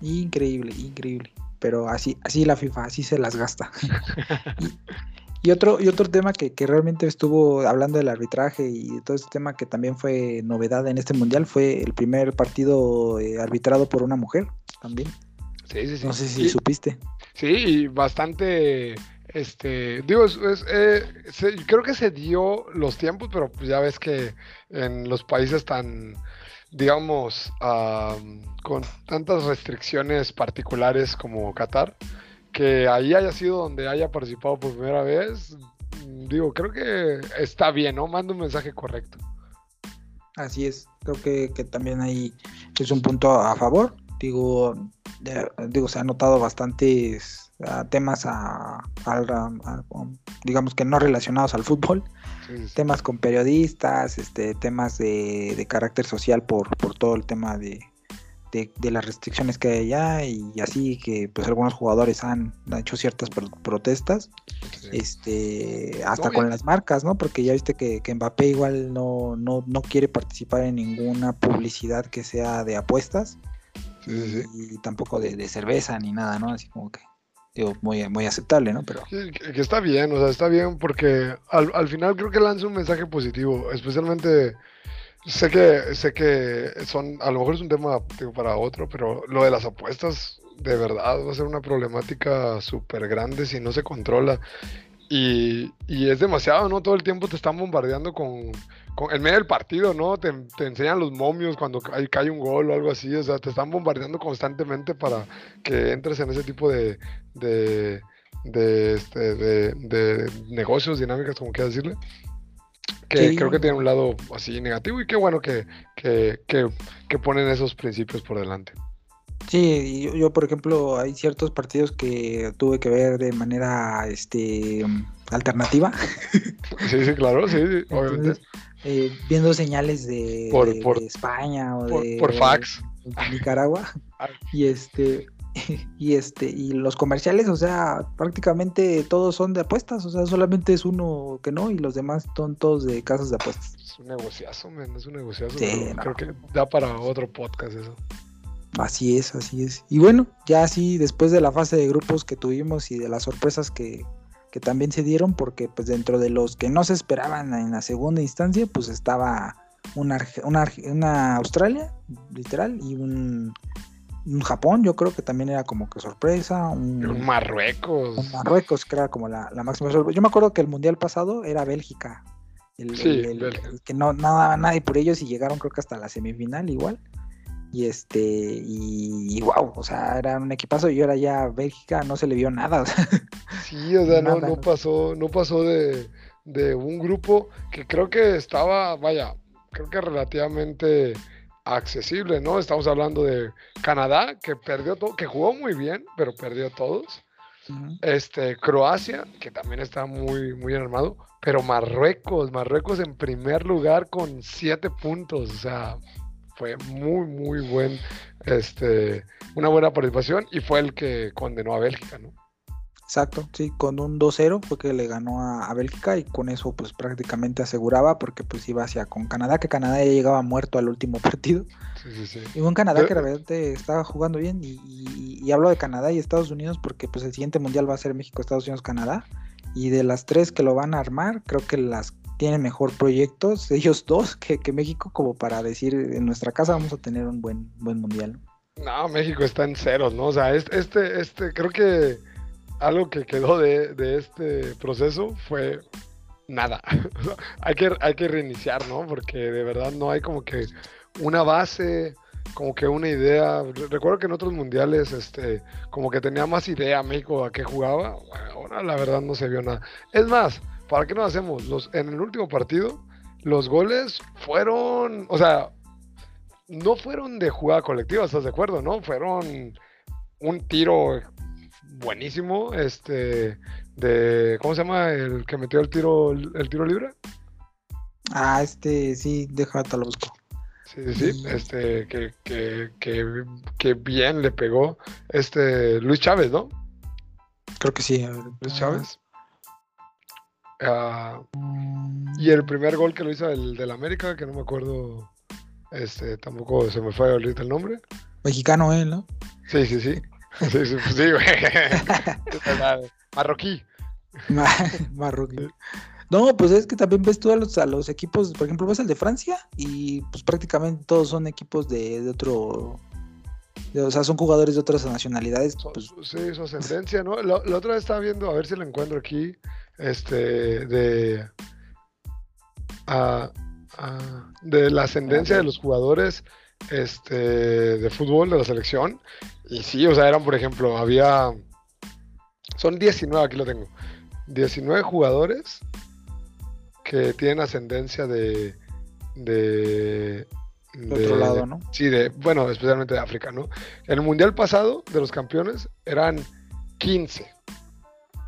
Increíble, 0.00 0.72
increíble. 0.76 1.32
Pero 1.58 1.88
así, 1.88 2.16
así 2.22 2.44
la 2.44 2.56
FIFA, 2.56 2.84
así 2.84 3.02
se 3.02 3.18
las 3.18 3.36
gasta. 3.36 3.70
y, 5.42 5.50
otro, 5.50 5.80
y 5.80 5.88
otro 5.88 6.08
tema 6.08 6.32
que, 6.32 6.52
que, 6.52 6.66
realmente 6.66 7.06
estuvo 7.06 7.66
hablando 7.66 7.98
del 7.98 8.08
arbitraje 8.08 8.68
y 8.68 9.00
todo 9.00 9.16
este 9.16 9.30
tema 9.30 9.56
que 9.56 9.66
también 9.66 9.96
fue 9.96 10.42
novedad 10.44 10.86
en 10.86 10.98
este 10.98 11.14
mundial 11.14 11.46
fue 11.46 11.82
el 11.82 11.94
primer 11.94 12.34
partido 12.34 13.18
eh, 13.18 13.40
arbitrado 13.40 13.88
por 13.88 14.02
una 14.02 14.16
mujer 14.16 14.46
también. 14.80 15.08
Sí, 15.64 15.86
sí, 15.86 15.96
sí. 15.96 16.06
No 16.06 16.12
sé 16.12 16.28
si 16.28 16.48
supiste. 16.48 16.98
Sí, 17.32 17.88
bastante 17.88 18.94
este, 19.34 20.00
digo, 20.02 20.24
eh, 20.68 21.02
creo 21.66 21.82
que 21.82 21.94
se 21.94 22.12
dio 22.12 22.66
los 22.72 22.96
tiempos, 22.96 23.28
pero 23.32 23.50
pues 23.50 23.68
ya 23.68 23.80
ves 23.80 23.98
que 23.98 24.32
en 24.70 25.08
los 25.08 25.24
países 25.24 25.64
tan, 25.64 26.14
digamos, 26.70 27.52
con 28.62 28.82
tantas 29.06 29.44
restricciones 29.44 30.32
particulares 30.32 31.16
como 31.16 31.52
Qatar, 31.52 31.96
que 32.52 32.86
ahí 32.86 33.12
haya 33.12 33.32
sido 33.32 33.58
donde 33.58 33.88
haya 33.88 34.12
participado 34.12 34.56
por 34.56 34.72
primera 34.72 35.02
vez, 35.02 35.56
digo, 36.28 36.54
creo 36.54 36.70
que 36.70 37.20
está 37.36 37.72
bien, 37.72 37.96
¿no? 37.96 38.06
Manda 38.06 38.32
un 38.32 38.40
mensaje 38.40 38.72
correcto. 38.72 39.18
Así 40.36 40.66
es, 40.66 40.86
creo 41.00 41.20
que, 41.20 41.52
que 41.52 41.64
también 41.64 42.00
ahí 42.00 42.32
es 42.78 42.90
un 42.92 43.02
punto 43.02 43.32
a 43.32 43.56
favor. 43.56 43.96
Digo, 44.20 44.74
digo, 45.68 45.88
se 45.88 45.98
han 45.98 46.06
notado 46.06 46.38
bastantes 46.38 47.43
temas 47.88 48.26
a, 48.26 48.82
digamos 50.44 50.74
que 50.74 50.84
no 50.84 50.98
relacionados 50.98 51.54
al 51.54 51.64
fútbol, 51.64 52.04
temas 52.74 53.02
con 53.02 53.18
periodistas, 53.18 54.18
este, 54.18 54.54
temas 54.54 54.98
de, 54.98 55.66
carácter 55.68 56.04
social 56.04 56.42
por, 56.42 56.76
por 56.76 56.94
todo 56.94 57.14
el 57.14 57.24
tema 57.24 57.56
de, 57.56 57.80
de, 58.52 58.90
las 58.90 59.04
restricciones 59.04 59.58
que 59.58 59.68
hay 59.68 59.92
allá 59.92 60.24
y 60.24 60.60
así 60.60 60.98
que 60.98 61.28
pues 61.28 61.46
algunos 61.46 61.74
jugadores 61.74 62.22
han, 62.24 62.54
hecho 62.76 62.96
ciertas 62.96 63.30
protestas, 63.30 64.30
este, 64.92 66.02
hasta 66.06 66.30
con 66.30 66.50
las 66.50 66.64
marcas, 66.64 67.04
¿no? 67.04 67.16
Porque 67.16 67.44
ya 67.44 67.52
viste 67.52 67.74
que, 67.74 68.00
que 68.00 68.14
Mbappé 68.14 68.48
igual 68.48 68.92
no, 68.92 69.36
no, 69.36 69.64
no 69.66 69.82
quiere 69.82 70.08
participar 70.08 70.62
en 70.64 70.76
ninguna 70.76 71.32
publicidad 71.32 72.04
que 72.06 72.24
sea 72.24 72.64
de 72.64 72.76
apuestas. 72.76 73.38
y, 74.06 74.76
tampoco 74.82 75.18
de, 75.18 75.34
de, 75.34 75.48
cerveza 75.48 75.98
ni 75.98 76.12
nada, 76.12 76.38
¿no? 76.38 76.50
Así 76.50 76.68
como 76.68 76.90
que 76.90 77.00
digo, 77.54 77.74
muy, 77.82 78.08
muy 78.08 78.26
aceptable, 78.26 78.72
¿no? 78.72 78.82
Pero... 78.82 79.04
que, 79.08 79.60
está 79.60 79.80
bien, 79.80 80.10
o 80.12 80.18
sea, 80.18 80.28
está 80.28 80.48
bien 80.48 80.78
porque 80.78 81.36
al, 81.50 81.88
final 81.88 82.16
creo 82.16 82.30
que 82.30 82.40
lanza 82.40 82.66
un 82.66 82.74
mensaje 82.74 83.06
positivo, 83.06 83.70
especialmente 83.72 84.56
sé 85.24 85.48
que 85.50 85.94
sé 85.94 86.12
que 86.12 86.70
son 86.84 87.18
a 87.22 87.30
lo 87.30 87.38
mejor 87.38 87.54
es 87.54 87.60
un 87.60 87.68
tema 87.68 88.00
para 88.34 88.56
otro, 88.56 88.88
pero 88.88 89.22
lo 89.28 89.44
de 89.44 89.50
las 89.50 89.64
apuestas 89.64 90.40
de 90.58 90.76
verdad 90.76 91.24
va 91.24 91.32
a 91.32 91.34
ser 91.34 91.46
una 91.46 91.60
problemática 91.60 92.60
súper 92.60 93.08
grande 93.08 93.46
si 93.46 93.60
no 93.60 93.72
se 93.72 93.82
controla. 93.82 94.40
Y, 95.08 95.72
y, 95.86 96.08
es 96.08 96.18
demasiado, 96.18 96.68
¿no? 96.68 96.82
Todo 96.82 96.94
el 96.94 97.02
tiempo 97.02 97.28
te 97.28 97.36
están 97.36 97.58
bombardeando 97.58 98.12
con, 98.12 98.52
en 99.10 99.22
medio 99.22 99.36
del 99.36 99.46
partido, 99.46 99.92
¿no? 99.92 100.16
Te, 100.16 100.32
enseñan 100.60 100.98
los 100.98 101.12
momios 101.12 101.56
cuando 101.56 101.80
cae, 101.80 102.08
cae, 102.08 102.30
un 102.30 102.38
gol 102.38 102.70
o 102.70 102.74
algo 102.74 102.90
así, 102.90 103.14
o 103.14 103.22
sea, 103.22 103.38
te 103.38 103.50
están 103.50 103.70
bombardeando 103.70 104.18
constantemente 104.18 104.94
para 104.94 105.26
que 105.62 105.92
entres 105.92 106.20
en 106.20 106.30
ese 106.30 106.42
tipo 106.42 106.70
de, 106.70 106.98
de, 107.34 108.00
de, 108.44 108.94
este, 108.94 109.34
de, 109.34 110.30
negocios, 110.48 110.98
dinámicas, 110.98 111.34
como 111.36 111.52
quieras 111.52 111.74
decirle. 111.74 111.96
Que 113.08 113.36
creo 113.36 113.50
que 113.50 113.60
tiene 113.60 113.76
un 113.76 113.84
lado 113.84 114.16
así 114.34 114.60
negativo 114.60 115.00
y 115.00 115.06
qué 115.06 115.16
bueno 115.16 115.40
que, 115.40 115.66
que, 115.94 116.40
que, 116.46 117.18
ponen 117.18 117.48
esos 117.48 117.74
principios 117.74 118.22
por 118.22 118.38
delante. 118.38 118.72
Sí, 119.48 120.02
yo, 120.02 120.14
yo, 120.14 120.32
por 120.32 120.44
ejemplo, 120.44 120.98
hay 120.98 121.14
ciertos 121.14 121.50
partidos 121.50 121.92
que 121.92 122.52
tuve 122.56 122.78
que 122.80 122.88
ver 122.88 123.18
de 123.18 123.32
manera 123.32 124.06
este 124.08 124.84
alternativa. 125.30 125.92
Sí, 126.88 127.04
sí, 127.04 127.14
claro, 127.14 127.46
sí, 127.46 127.56
obviamente. 127.90 128.40
Eh, 128.84 129.16
viendo 129.28 129.54
señales 129.54 130.06
de, 130.06 130.48
España 131.06 131.76
o 131.76 132.00
de, 132.00 132.16
por 132.18 132.34
fax. 132.34 132.82
Nicaragua. 133.30 133.92
y 134.52 134.66
este 134.66 135.26
y 135.98 136.14
este 136.14 136.46
y 136.46 136.72
los 136.72 136.96
comerciales, 136.96 137.48
o 137.48 137.56
sea, 137.56 138.00
prácticamente 138.16 139.04
todos 139.04 139.36
son 139.36 139.52
de 139.52 139.60
apuestas, 139.60 140.04
o 140.04 140.10
sea, 140.10 140.26
solamente 140.26 140.72
es 140.72 140.84
uno 140.84 141.38
que 141.42 141.52
no 141.52 141.70
y 141.70 141.78
los 141.78 141.94
demás 141.94 142.26
son 142.36 142.56
todos 142.56 142.84
de 142.84 143.02
casas 143.02 143.30
de 143.30 143.36
apuestas. 143.36 143.74
Es 143.74 143.98
un 143.98 144.08
negociazo, 144.08 144.70
men, 144.70 144.94
es 144.96 145.06
un 145.06 145.14
negociazo. 145.14 145.56
Creo 145.56 146.14
que 146.14 146.32
da 146.52 146.66
para 146.66 146.98
otro 146.98 147.30
podcast 147.30 147.76
eso. 147.76 147.94
Así 148.78 149.16
es, 149.16 149.34
así 149.34 149.62
es. 149.62 149.84
Y 149.88 149.98
bueno, 149.98 150.26
ya 150.46 150.64
así 150.64 150.98
después 150.98 151.30
de 151.30 151.40
la 151.40 151.52
fase 151.52 151.76
de 151.76 151.88
grupos 151.88 152.24
que 152.24 152.36
tuvimos 152.36 152.90
y 152.90 152.98
de 152.98 153.08
las 153.08 153.24
sorpresas 153.24 153.70
que, 153.70 154.04
que 154.50 154.60
también 154.60 154.90
se 154.90 155.02
dieron 155.02 155.34
porque 155.34 155.68
pues 155.68 155.88
dentro 155.88 156.18
de 156.18 156.30
los 156.30 156.56
que 156.56 156.68
no 156.70 156.82
se 156.84 156.94
esperaban 156.94 157.54
en 157.54 157.70
la 157.70 157.82
segunda 157.82 158.22
instancia 158.22 158.66
pues 158.66 158.88
estaba 158.88 159.56
una, 159.94 160.18
una, 160.44 161.36
Australia 161.36 161.92
literal 162.32 162.78
y 162.82 162.94
un, 162.94 163.52
Japón. 164.42 164.82
Yo 164.82 164.96
creo 164.96 165.14
que 165.14 165.22
también 165.22 165.50
era 165.50 165.64
como 165.64 165.88
que 165.88 166.00
sorpresa 166.00 166.68
un, 166.68 167.20
Marruecos. 167.24 168.18
un 168.18 168.32
Marruecos 168.32 168.84
que 168.84 168.96
era 168.96 169.08
como 169.08 169.28
la, 169.28 169.50
máxima 169.62 169.92
sorpresa. 169.92 170.16
Yo 170.16 170.22
me 170.22 170.28
acuerdo 170.28 170.52
que 170.52 170.62
el 170.62 170.68
mundial 170.68 170.96
pasado 170.98 171.44
era 171.44 171.64
Bélgica. 171.64 172.24
El, 172.76 172.92
que 173.84 173.94
no, 173.94 174.12
no 174.12 174.22
daba 174.22 174.56
nadie 174.56 174.80
por 174.80 174.98
ellos 174.98 175.22
y 175.22 175.26
llegaron 175.26 175.60
creo 175.60 175.70
que 175.70 175.80
hasta 175.80 175.96
la 175.96 176.08
semifinal 176.08 176.68
igual 176.70 176.98
y 177.74 177.86
este, 177.86 178.20
y, 178.20 179.40
wow, 179.40 179.72
o 179.74 179.82
sea, 179.82 180.16
era 180.16 180.38
un 180.38 180.52
equipazo 180.52 180.88
y 180.90 181.00
ahora 181.00 181.16
ya 181.16 181.48
Bélgica 181.48 182.04
no 182.04 182.16
se 182.16 182.28
le 182.28 182.36
vio 182.36 182.48
nada. 182.48 182.84
sí, 183.64 183.96
o 183.96 184.06
sea, 184.06 184.22
no, 184.22 184.38
no, 184.38 184.60
pasó, 184.60 185.14
no 185.16 185.28
pasó 185.28 185.64
de, 185.64 186.08
un 186.76 187.00
grupo 187.00 187.48
que 187.72 187.84
creo 187.84 188.08
que 188.08 188.36
estaba, 188.36 188.94
vaya, 188.94 189.34
creo 189.72 189.90
que 189.90 190.00
relativamente 190.00 191.14
accesible, 191.64 192.40
¿no? 192.40 192.60
Estamos 192.60 192.86
hablando 192.86 193.24
de 193.24 193.50
Canadá, 193.82 194.38
que 194.40 194.54
perdió 194.54 194.94
todo, 194.94 195.16
que 195.16 195.26
jugó 195.26 195.52
muy 195.52 195.74
bien, 195.74 196.04
pero 196.16 196.32
perdió 196.32 196.70
todos. 196.70 197.24
Este, 198.02 198.56
Croacia, 198.56 199.24
que 199.40 199.50
también 199.50 199.80
está 199.80 200.06
muy, 200.06 200.54
muy 200.54 200.74
armado, 200.74 201.16
pero 201.40 201.60
Marruecos, 201.60 202.52
Marruecos 202.52 203.00
en 203.00 203.16
primer 203.16 203.66
lugar 203.66 204.08
con 204.10 204.44
siete 204.44 204.90
puntos, 204.90 205.50
o 205.50 205.54
sea, 205.54 205.96
fue 206.56 206.76
muy, 206.76 207.26
muy 207.26 207.68
buen, 207.68 207.98
este, 208.44 209.24
una 209.54 209.68
buena 209.68 209.92
participación 209.92 210.46
y 210.50 210.60
fue 210.60 210.80
el 210.80 210.94
que 210.94 211.32
condenó 211.34 211.74
a 211.74 211.78
Bélgica, 211.78 212.18
¿no? 212.18 212.32
Exacto, 213.04 213.46
sí, 213.52 213.70
con 213.76 214.00
un 214.00 214.18
2-0 214.18 214.64
fue 214.64 214.78
que 214.78 214.94
le 214.94 215.06
ganó 215.06 215.42
a, 215.42 215.72
Bélgica 215.74 216.16
y 216.16 216.24
con 216.24 216.48
eso 216.48 216.72
pues 216.72 216.94
prácticamente 216.94 217.62
aseguraba 217.62 218.18
porque 218.18 218.44
pues 218.44 218.66
iba 218.68 218.82
hacia 218.82 219.04
con 219.04 219.26
Canadá, 219.26 219.58
que 219.58 219.68
Canadá 219.68 219.98
ya 219.98 220.10
llegaba 220.10 220.40
muerto 220.40 220.78
al 220.78 220.88
último 220.88 221.18
partido. 221.20 221.64
Sí, 222.02 222.10
sí, 222.12 222.26
sí. 222.26 222.40
Y 222.54 222.60
un 222.60 222.72
Canadá 222.72 223.06
que 223.06 223.12
realmente 223.12 223.72
estaba 223.72 224.04
jugando 224.04 224.38
bien 224.38 224.60
y, 224.62 225.52
hablo 225.52 225.68
de 225.68 225.76
Canadá 225.76 226.10
y 226.10 226.18
Estados 226.18 226.50
Unidos 226.50 226.78
porque 226.82 227.06
pues 227.06 227.24
el 227.24 227.32
siguiente 227.32 227.58
mundial 227.58 227.88
va 227.88 227.94
a 227.94 227.98
ser 227.98 228.14
México, 228.14 228.40
Estados 228.40 228.64
Unidos, 228.66 228.82
Canadá. 228.82 229.24
Y 229.76 229.90
de 229.90 230.02
las 230.02 230.24
tres 230.26 230.50
que 230.50 230.62
lo 230.62 230.74
van 230.74 230.94
a 230.94 231.00
armar, 231.00 231.42
creo 231.44 231.64
que 231.64 231.76
las 231.76 232.14
tienen 232.36 232.62
mejor 232.62 232.92
proyectos, 232.92 233.70
ellos 233.70 234.04
dos, 234.06 234.36
que, 234.36 234.72
México, 234.72 235.10
como 235.12 235.34
para 235.34 235.62
decir 235.62 235.94
en 235.94 236.26
nuestra 236.26 236.52
casa 236.52 236.72
vamos 236.72 236.92
a 236.92 236.96
tener 236.96 237.26
un 237.26 237.40
buen, 237.40 237.70
buen 237.78 238.00
mundial. 238.00 238.38
¿no? 238.84 239.08
México 239.08 239.44
está 239.44 239.64
en 239.64 239.76
ceros, 239.76 240.14
¿no? 240.14 240.26
O 240.26 240.32
sea, 240.32 240.54
este, 240.54 240.78
este, 240.78 241.20
este 241.20 241.52
creo 241.52 241.70
que 241.70 242.18
algo 242.80 243.08
que 243.08 243.24
quedó 243.24 243.58
de, 243.58 244.18
este 244.18 244.74
proceso 244.76 245.34
fue 245.48 245.80
nada. 246.48 246.80
hay, 247.60 247.74
que, 247.74 247.92
hay 248.00 248.14
que 248.14 248.28
reiniciar, 248.28 248.86
¿no? 248.88 249.06
Porque 249.06 249.38
de 249.38 249.64
verdad 249.64 249.92
no 249.92 250.10
hay 250.10 250.20
como 250.20 250.42
que 250.42 250.66
una 251.20 251.42
base, 251.42 252.14
como 252.54 252.74
que 252.74 252.86
una 252.86 253.08
idea. 253.08 253.62
Recuerdo 253.90 254.18
que 254.18 254.26
en 254.26 254.32
otros 254.32 254.52
mundiales, 254.52 255.12
este, 255.12 255.62
como 255.90 256.10
que 256.10 256.20
tenía 256.20 256.46
más 256.46 256.68
idea 256.68 257.02
México 257.02 257.44
a 257.44 257.52
qué 257.52 257.64
jugaba. 257.64 258.16
ahora 258.52 258.82
la 258.82 258.96
verdad 258.96 259.20
no 259.20 259.34
se 259.34 259.48
vio 259.48 259.62
nada. 259.62 259.80
Es 260.12 260.26
más, 260.26 260.60
¿para 260.88 261.06
qué 261.06 261.14
nos 261.14 261.26
hacemos? 261.26 261.66
Los, 261.66 261.90
en 261.92 262.08
el 262.08 262.20
último 262.20 262.48
partido, 262.48 263.04
los 263.42 263.68
goles 263.68 264.20
fueron, 264.36 265.26
o 265.28 265.38
sea, 265.38 265.70
no 266.68 266.96
fueron 266.96 267.38
de 267.38 267.50
jugada 267.50 267.82
colectiva, 267.82 268.24
¿estás 268.24 268.44
de 268.44 268.50
acuerdo? 268.50 268.82
No, 268.82 269.02
fueron 269.02 269.74
un 270.40 270.60
tiro 270.68 271.20
buenísimo, 271.98 272.72
este, 272.72 273.58
de, 273.96 274.58
¿cómo 274.60 274.74
se 274.74 274.82
llama? 274.82 275.10
El 275.10 275.44
que 275.46 275.56
metió 275.56 275.80
el 275.80 275.88
tiro, 275.88 276.32
el 276.32 276.68
tiro 276.68 276.84
libre. 276.84 277.10
Ah, 278.32 278.62
este, 278.62 279.14
sí, 279.14 279.46
déjate 279.50 279.96
lo 279.96 280.06
busco. 280.06 280.32
Sí, 280.84 281.14
sí, 281.14 281.32
sí, 281.32 281.44
este, 281.48 282.06
que, 282.06 282.32
que, 282.44 282.90
que, 283.00 283.44
que, 283.78 283.94
bien 283.94 284.42
le 284.42 284.52
pegó, 284.52 284.98
este, 285.30 286.00
Luis 286.00 286.20
Chávez, 286.20 286.50
¿no? 286.50 286.68
Creo 287.78 287.92
que 287.92 288.02
sí. 288.02 288.26
Luis 288.60 288.74
Chávez. 288.76 289.18
Ah, 290.80 291.40
y 292.38 292.50
el 292.50 292.64
primer 292.64 292.96
gol 292.96 293.14
que 293.14 293.24
lo 293.24 293.30
hizo 293.30 293.48
el 293.48 293.76
del 293.76 293.90
América, 293.90 294.36
que 294.36 294.46
no 294.46 294.54
me 294.54 294.60
acuerdo, 294.60 295.30
este, 295.92 296.36
tampoco 296.38 296.90
se 296.90 297.00
me 297.00 297.12
fue 297.12 297.30
ahorita 297.30 297.62
el 297.62 297.68
nombre. 297.68 298.00
Mexicano 298.42 298.92
él, 298.92 299.10
¿no? 299.10 299.26
Sí, 299.68 299.86
sí, 299.86 300.00
sí. 300.00 300.22
Sí, 300.60 300.86
sí, 300.86 300.94
pues 301.02 301.16
sí, 301.16 301.32
güey. 301.32 301.44
Marroquí. 303.34 303.82
Marroquí. 305.12 305.66
No, 306.30 306.56
pues 306.56 306.70
es 306.70 306.86
que 306.86 306.96
también 306.96 307.22
ves 307.22 307.38
tú 307.38 307.50
a 307.52 307.56
los, 307.56 307.76
a 307.76 307.86
los 307.86 308.08
equipos, 308.08 308.52
por 308.52 308.66
ejemplo, 308.66 308.86
ves 308.86 308.98
el 308.98 309.06
de 309.06 309.14
Francia 309.14 309.58
y 309.76 310.20
pues 310.22 310.42
prácticamente 310.42 311.04
todos 311.04 311.28
son 311.28 311.46
equipos 311.46 311.88
de, 311.88 312.22
de 312.22 312.30
otro, 312.30 313.00
o 313.94 314.10
sea, 314.10 314.24
son 314.24 314.36
jugadores 314.36 314.74
de 314.74 314.80
otras 314.80 315.04
nacionalidades. 315.04 315.76
Pues. 315.92 316.10
Sí, 316.22 316.54
su 316.54 316.62
ascendencia, 316.62 317.22
¿no? 317.22 317.40
La, 317.42 317.56
otra 317.56 317.94
vez 317.94 317.98
estaba 317.98 318.20
viendo, 318.20 318.50
a 318.50 318.54
ver 318.54 318.66
si 318.66 318.74
lo 318.74 318.84
encuentro 318.84 319.18
aquí, 319.18 319.54
este, 319.98 320.86
de, 320.86 321.48
de 324.62 324.90
la 324.90 325.02
ascendencia 325.02 325.56
de 325.56 325.62
los 325.62 325.78
jugadores 325.78 326.44
este, 326.90 327.98
de 327.98 328.10
fútbol 328.10 328.50
de 328.50 328.58
la 328.58 328.64
selección. 328.64 329.20
Y 329.68 329.82
sí, 329.82 330.06
o 330.06 330.14
sea, 330.14 330.28
eran, 330.28 330.44
por 330.44 330.54
ejemplo, 330.54 330.98
había. 330.98 331.52
Son 332.76 332.98
19, 332.98 333.44
aquí 333.44 333.56
lo 333.56 333.64
tengo. 333.64 333.88
19 334.46 335.02
jugadores 335.02 335.80
que 337.04 337.32
tienen 337.34 337.60
ascendencia 337.60 338.26
de. 338.26 338.74
de. 339.36 340.46
de 340.94 341.24
otro 341.24 341.36
lado, 341.36 341.66
¿no? 341.66 341.80
Sí, 341.92 342.06
de, 342.06 342.28
bueno, 342.28 342.68
especialmente 342.70 343.14
de 343.14 343.20
África, 343.20 343.50
¿no? 343.50 343.68
En 344.06 344.14
el 344.14 344.22
mundial 344.22 344.54
pasado 344.54 345.02
de 345.12 345.20
los 345.20 345.30
campeones 345.30 345.88
eran 346.04 346.44
15 346.98 347.53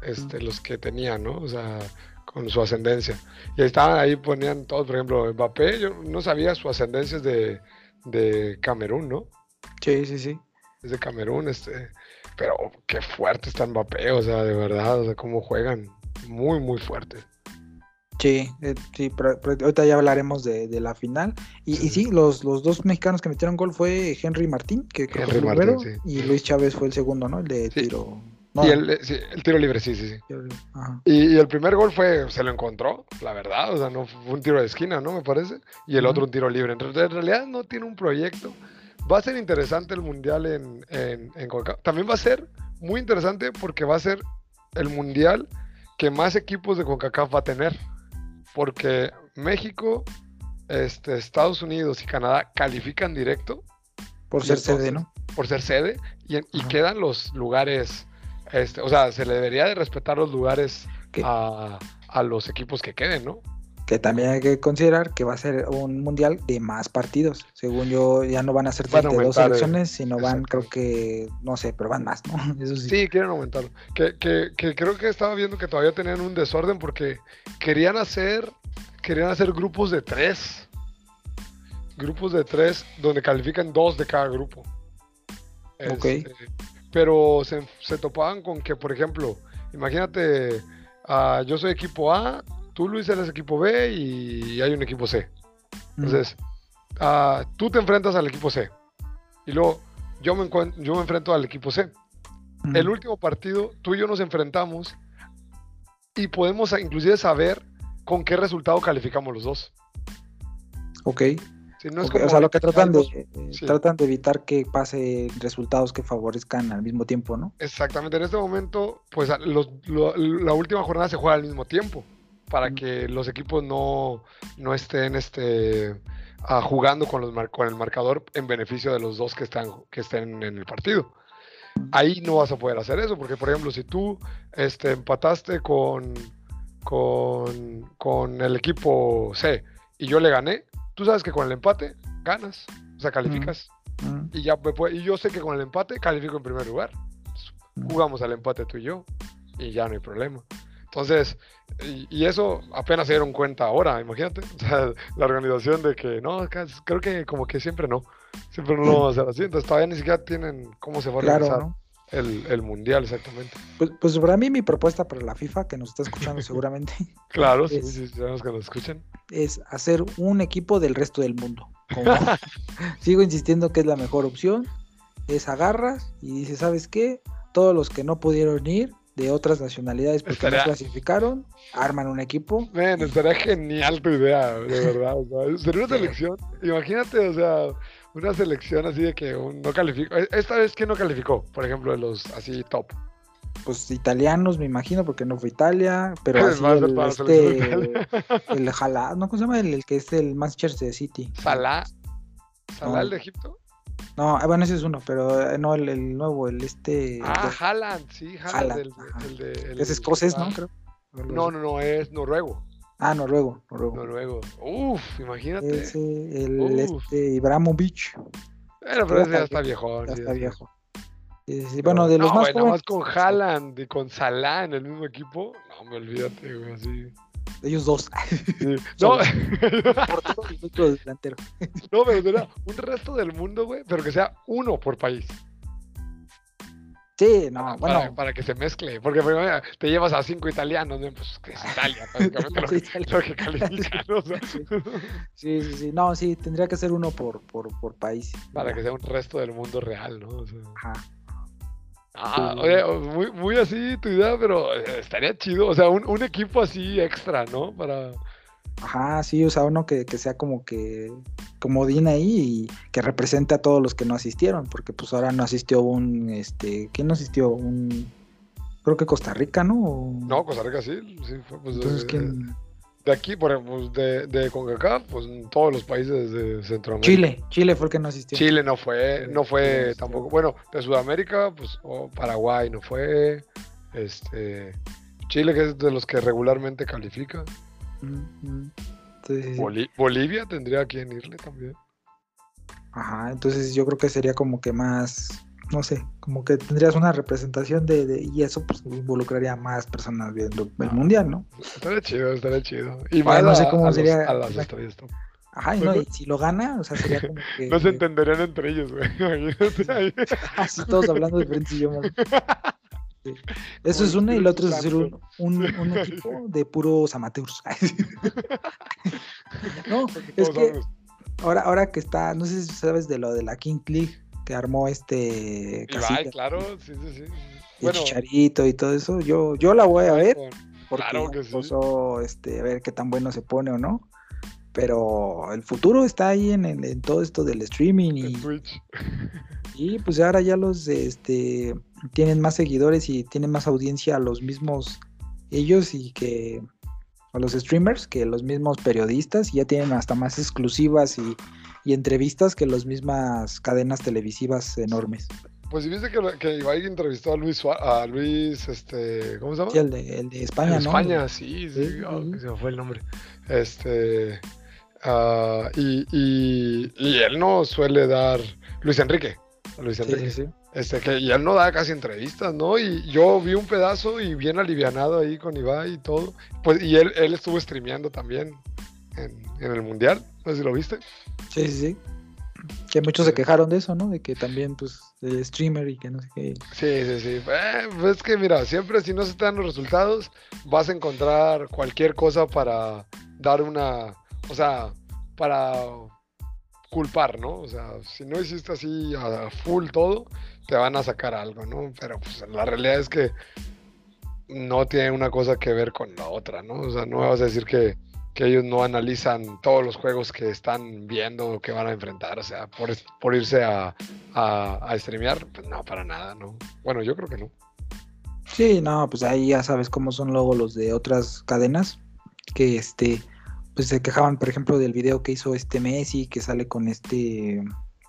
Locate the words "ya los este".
340.40-341.74